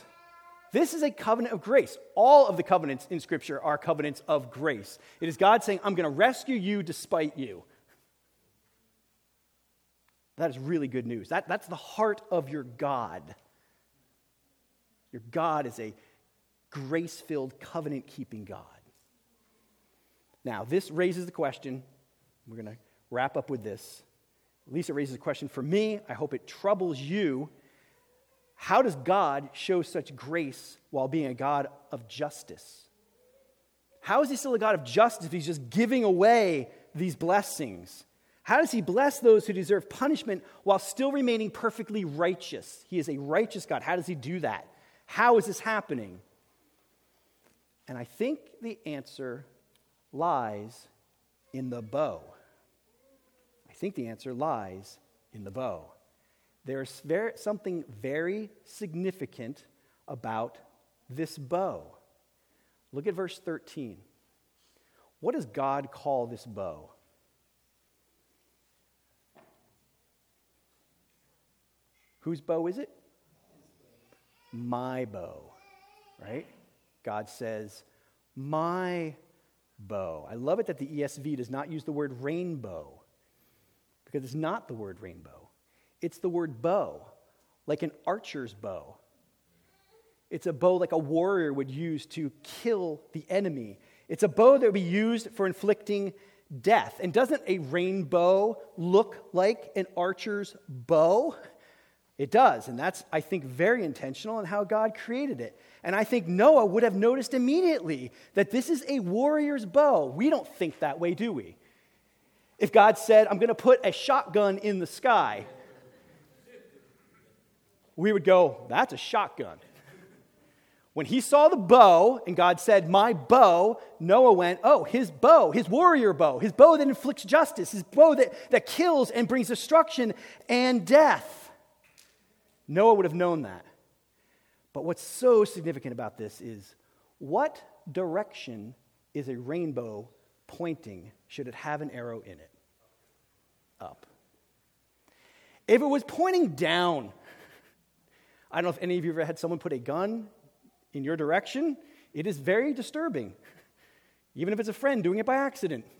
[0.73, 1.97] This is a covenant of grace.
[2.15, 4.99] All of the covenants in Scripture are covenants of grace.
[5.19, 7.63] It is God saying, I'm going to rescue you despite you.
[10.41, 11.29] That is really good news.
[11.29, 13.35] That, that's the heart of your God.
[15.11, 15.93] Your God is a
[16.71, 18.65] grace filled, covenant keeping God.
[20.43, 21.83] Now, this raises the question
[22.47, 22.77] we're going to
[23.11, 24.01] wrap up with this
[24.67, 25.99] at least it raises a question for me.
[26.09, 27.47] I hope it troubles you.
[28.55, 32.87] How does God show such grace while being a God of justice?
[33.99, 38.05] How is he still a God of justice if he's just giving away these blessings?
[38.43, 42.83] How does he bless those who deserve punishment while still remaining perfectly righteous?
[42.87, 43.83] He is a righteous God.
[43.83, 44.67] How does he do that?
[45.05, 46.19] How is this happening?
[47.87, 49.45] And I think the answer
[50.11, 50.87] lies
[51.53, 52.21] in the bow
[53.71, 54.99] I think the answer lies
[55.31, 55.85] in the bow.
[56.65, 59.65] There's very, something very significant
[60.07, 60.57] about
[61.09, 61.83] this bow.
[62.91, 63.97] Look at verse 13.
[65.21, 66.90] What does God call this bow?
[72.31, 72.89] Whose bow is it?
[74.53, 75.51] My bow,
[76.17, 76.47] right?
[77.03, 77.83] God says,
[78.37, 79.17] My
[79.77, 80.25] bow.
[80.31, 83.01] I love it that the ESV does not use the word rainbow
[84.05, 85.49] because it's not the word rainbow,
[86.01, 87.05] it's the word bow,
[87.67, 88.95] like an archer's bow.
[90.29, 93.77] It's a bow like a warrior would use to kill the enemy.
[94.07, 96.13] It's a bow that would be used for inflicting
[96.61, 96.97] death.
[97.03, 101.35] And doesn't a rainbow look like an archer's bow?
[102.21, 102.67] It does.
[102.67, 105.59] And that's, I think, very intentional in how God created it.
[105.83, 110.05] And I think Noah would have noticed immediately that this is a warrior's bow.
[110.05, 111.55] We don't think that way, do we?
[112.61, 115.45] if God said, I'm going to put a shotgun in the sky,
[117.95, 119.57] we would go, That's a shotgun.
[120.93, 125.51] When he saw the bow and God said, My bow, Noah went, Oh, his bow,
[125.51, 129.47] his warrior bow, his bow that inflicts justice, his bow that, that kills and brings
[129.47, 130.13] destruction
[130.47, 131.50] and death.
[132.71, 133.65] Noah would have known that.
[134.71, 136.75] But what's so significant about this is
[137.19, 137.61] what
[137.91, 138.73] direction
[139.13, 140.07] is a rainbow
[140.47, 142.49] pointing should it have an arrow in it?
[143.81, 144.05] Up.
[145.67, 147.11] If it was pointing down,
[148.51, 150.29] I don't know if any of you ever had someone put a gun
[150.93, 151.75] in your direction.
[152.13, 153.33] It is very disturbing,
[154.35, 155.85] even if it's a friend doing it by accident.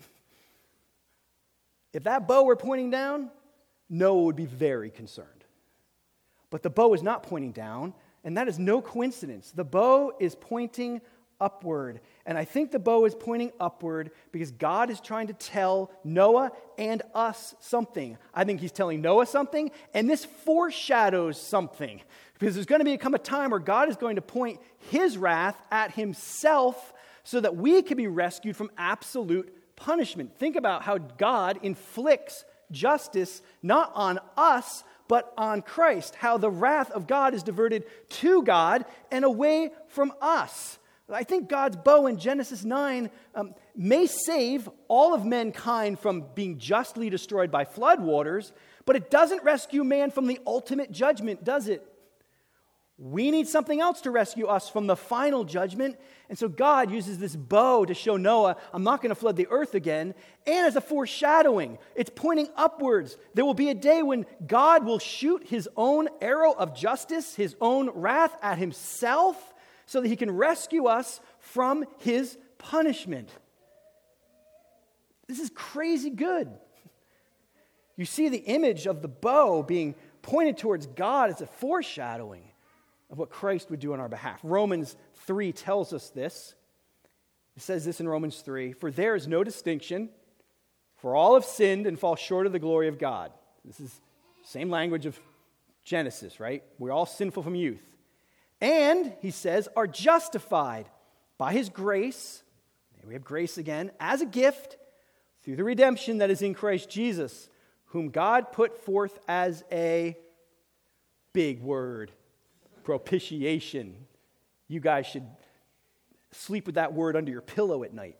[1.92, 3.30] If that bow were pointing down,
[3.90, 5.41] Noah would be very concerned.
[6.52, 9.50] But the bow is not pointing down, and that is no coincidence.
[9.50, 11.00] The bow is pointing
[11.40, 12.00] upward.
[12.26, 16.52] And I think the bow is pointing upward because God is trying to tell Noah
[16.76, 18.18] and us something.
[18.34, 22.02] I think he's telling Noah something, and this foreshadows something.
[22.38, 25.56] Because there's going to become a time where God is going to point his wrath
[25.70, 26.92] at himself
[27.24, 30.36] so that we can be rescued from absolute punishment.
[30.36, 36.14] Think about how God inflicts justice not on us, but on Christ.
[36.14, 37.84] How the wrath of God is diverted
[38.22, 40.78] to God and away from us.
[41.12, 46.56] I think God's bow in Genesis 9 um, may save all of mankind from being
[46.56, 48.52] justly destroyed by floodwaters,
[48.86, 51.86] but it doesn't rescue man from the ultimate judgment, does it?
[53.04, 55.98] We need something else to rescue us from the final judgment.
[56.28, 59.48] And so God uses this bow to show Noah, I'm not going to flood the
[59.50, 60.14] earth again.
[60.46, 63.16] And as a foreshadowing, it's pointing upwards.
[63.34, 67.56] There will be a day when God will shoot his own arrow of justice, his
[67.60, 69.52] own wrath at himself
[69.84, 73.30] so that he can rescue us from his punishment.
[75.26, 76.48] This is crazy good.
[77.96, 82.44] You see the image of the bow being pointed towards God as a foreshadowing
[83.12, 84.40] of what Christ would do on our behalf.
[84.42, 84.96] Romans
[85.26, 86.54] 3 tells us this.
[87.54, 90.08] It says this in Romans 3 For there is no distinction,
[90.96, 93.30] for all have sinned and fall short of the glory of God.
[93.64, 94.00] This is
[94.44, 95.16] same language of
[95.84, 96.64] Genesis, right?
[96.78, 97.82] We're all sinful from youth
[98.62, 100.88] and, he says, are justified
[101.36, 102.44] by his grace.
[103.04, 104.76] We have grace again, as a gift
[105.42, 107.48] through the redemption that is in Christ Jesus,
[107.86, 110.16] whom God put forth as a
[111.32, 112.12] big word
[112.84, 113.94] propitiation.
[114.68, 115.26] You guys should
[116.32, 118.16] sleep with that word under your pillow at night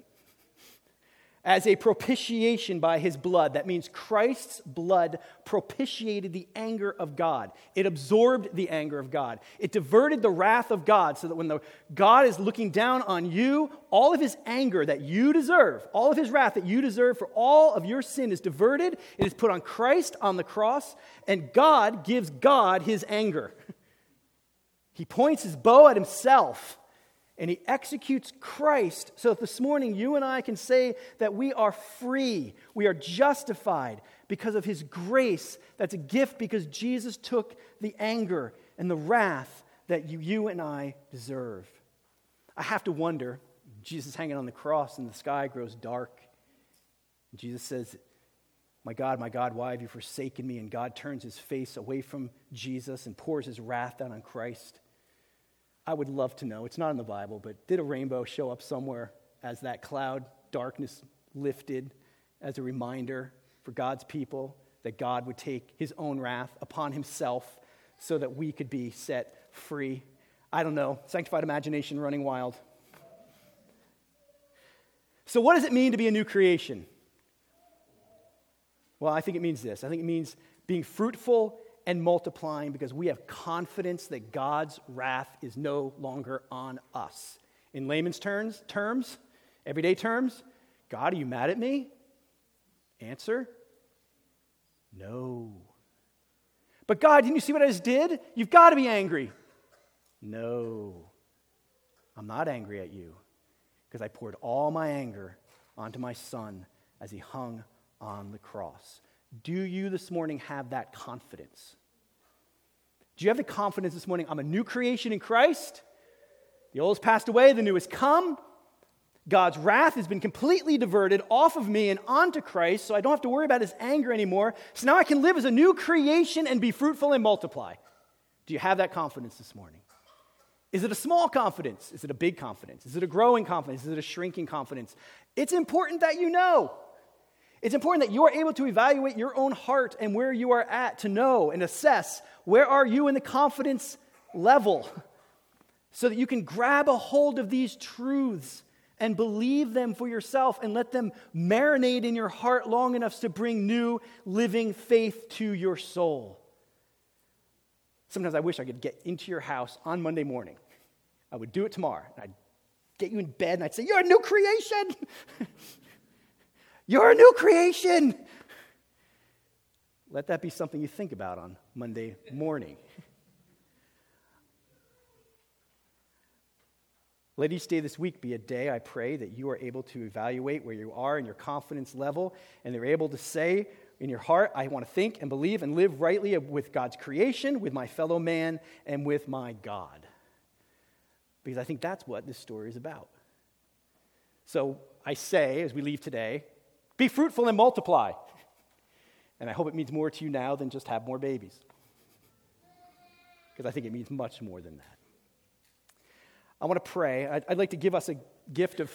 [1.44, 3.54] as a propitiation by his blood.
[3.54, 7.50] That means Christ's blood propitiated the anger of God.
[7.74, 9.40] It absorbed the anger of God.
[9.58, 11.60] It diverted the wrath of God so that when the,
[11.94, 16.16] God is looking down on you, all of his anger that you deserve, all of
[16.16, 18.96] his wrath that you deserve for all of your sin is diverted.
[19.18, 20.94] It is put on Christ on the cross,
[21.26, 23.52] and God gives God his anger.
[24.92, 26.78] He points his bow at himself
[27.38, 31.52] and he executes Christ so that this morning you and I can say that we
[31.52, 35.58] are free, we are justified because of his grace.
[35.78, 40.60] That's a gift because Jesus took the anger and the wrath that you, you and
[40.60, 41.66] I deserve.
[42.56, 43.40] I have to wonder
[43.82, 46.20] Jesus hanging on the cross and the sky grows dark.
[47.34, 47.96] Jesus says,
[48.84, 50.58] My God, my God, why have you forsaken me?
[50.58, 54.80] And God turns his face away from Jesus and pours his wrath out on Christ.
[55.86, 56.64] I would love to know.
[56.64, 59.12] It's not in the Bible, but did a rainbow show up somewhere
[59.42, 61.02] as that cloud darkness
[61.34, 61.92] lifted
[62.40, 67.58] as a reminder for God's people that God would take his own wrath upon himself
[67.98, 70.02] so that we could be set free?
[70.52, 70.98] I don't know.
[71.06, 72.56] Sanctified imagination running wild.
[75.24, 76.84] So, what does it mean to be a new creation?
[79.02, 80.36] Well, I think it means this I think it means
[80.68, 86.78] being fruitful and multiplying because we have confidence that God's wrath is no longer on
[86.94, 87.36] us.
[87.74, 89.18] In layman's terms, terms,
[89.66, 90.44] everyday terms,
[90.88, 91.88] God, are you mad at me?
[93.00, 93.48] Answer
[94.96, 95.52] no.
[96.86, 98.20] But God, didn't you see what I just did?
[98.36, 99.32] You've got to be angry.
[100.20, 101.10] No,
[102.16, 103.16] I'm not angry at you
[103.88, 105.38] because I poured all my anger
[105.76, 106.66] onto my son
[107.00, 107.64] as he hung
[108.02, 109.00] on the cross.
[109.44, 111.76] Do you this morning have that confidence?
[113.16, 114.26] Do you have the confidence this morning?
[114.28, 115.82] I'm a new creation in Christ.
[116.74, 118.36] The old has passed away, the new has come.
[119.28, 123.12] God's wrath has been completely diverted off of me and onto Christ, so I don't
[123.12, 124.54] have to worry about his anger anymore.
[124.74, 127.74] So now I can live as a new creation and be fruitful and multiply.
[128.46, 129.80] Do you have that confidence this morning?
[130.72, 131.92] Is it a small confidence?
[131.92, 132.84] Is it a big confidence?
[132.86, 133.82] Is it a growing confidence?
[133.82, 134.96] Is it a shrinking confidence?
[135.36, 136.72] It's important that you know.
[137.62, 140.62] It's important that you are able to evaluate your own heart and where you are
[140.62, 143.96] at to know and assess where are you in the confidence
[144.34, 144.88] level
[145.92, 148.64] so that you can grab a hold of these truths
[148.98, 153.28] and believe them for yourself and let them marinate in your heart long enough to
[153.28, 156.40] bring new living faith to your soul.
[158.08, 160.56] Sometimes I wish I could get into your house on Monday morning.
[161.30, 162.04] I would do it tomorrow.
[162.16, 162.34] And I'd
[162.98, 165.08] get you in bed and I'd say, You're a new creation.
[166.92, 168.14] You're a new creation.
[170.10, 172.76] Let that be something you think about on Monday morning.
[177.38, 180.02] Let each day this week be a day, I pray, that you are able to
[180.02, 183.68] evaluate where you are in your confidence level, and they're able to say
[183.98, 187.60] in your heart, I want to think and believe and live rightly with God's creation,
[187.60, 190.06] with my fellow man, and with my God.
[191.42, 193.08] because I think that's what this story is about.
[194.44, 194.76] So
[195.06, 196.44] I say, as we leave today,
[197.02, 198.12] be fruitful and multiply.
[199.40, 201.58] And I hope it means more to you now than just have more babies.
[203.52, 204.98] Because I think it means much more than that.
[206.60, 207.26] I want to pray.
[207.26, 208.14] I'd, I'd like to give us a
[208.52, 208.90] gift of,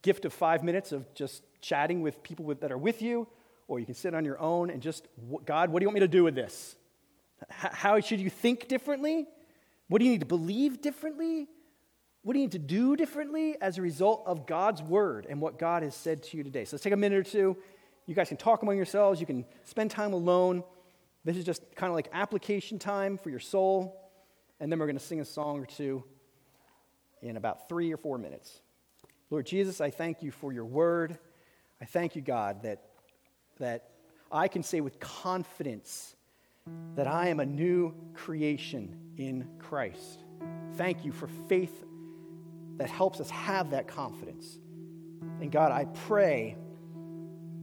[0.00, 3.28] gift of five minutes of just chatting with people with, that are with you,
[3.68, 5.06] or you can sit on your own and just,
[5.44, 6.76] God, what do you want me to do with this?
[7.50, 9.26] How should you think differently?
[9.88, 11.46] What do you need to believe differently?
[12.24, 15.58] What do you need to do differently as a result of God's word and what
[15.58, 16.64] God has said to you today?
[16.64, 17.54] So let's take a minute or two.
[18.06, 19.20] You guys can talk among yourselves.
[19.20, 20.64] You can spend time alone.
[21.26, 24.00] This is just kind of like application time for your soul.
[24.58, 26.02] And then we're going to sing a song or two
[27.20, 28.62] in about three or four minutes.
[29.28, 31.18] Lord Jesus, I thank you for your word.
[31.82, 32.84] I thank you, God, that,
[33.58, 33.90] that
[34.32, 36.16] I can say with confidence
[36.96, 40.20] that I am a new creation in Christ.
[40.76, 41.84] Thank you for faith
[42.76, 44.58] that helps us have that confidence.
[45.40, 46.56] And God, I pray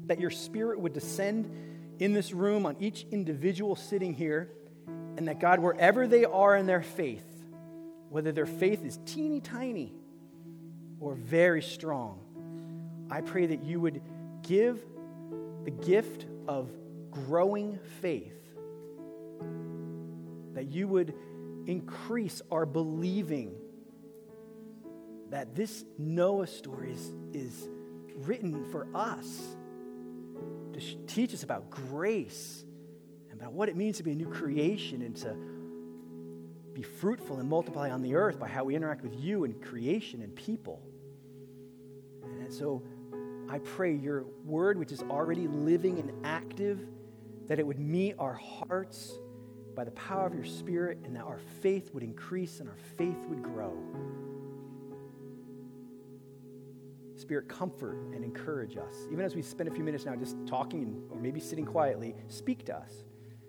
[0.06, 1.50] that your spirit would descend
[2.00, 4.52] in this room on each individual sitting here,
[5.18, 7.26] and that God, wherever they are in their faith,
[8.10, 9.94] whether their faith is teeny tiny
[11.00, 12.20] or very strong,
[13.10, 14.02] I pray that you would
[14.42, 14.82] give
[15.64, 16.72] the gift of
[17.12, 18.34] growing faith,
[20.54, 21.14] that you would
[21.68, 23.54] increase our believing
[25.32, 27.70] that this Noah story is, is
[28.18, 29.56] written for us
[30.74, 32.66] to teach us about grace
[33.30, 35.36] and about what it means to be a new creation and to
[36.74, 40.22] be fruitful and multiply on the earth by how we interact with you and creation
[40.22, 40.82] and people.
[42.24, 42.84] And so
[43.50, 46.80] I pray your word, which is already living and active,
[47.48, 49.14] that it would meet our hearts
[49.76, 53.26] by the power of your spirit and that our faith would increase and our faith
[53.30, 53.74] would grow.
[57.22, 59.08] Spirit, comfort and encourage us.
[59.12, 62.66] Even as we spend a few minutes now just talking or maybe sitting quietly, speak
[62.66, 63.06] to us.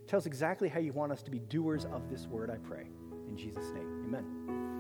[0.06, 2.86] Tell us exactly how you want us to be doers of this word, I pray.
[3.28, 4.71] In Jesus' name, amen.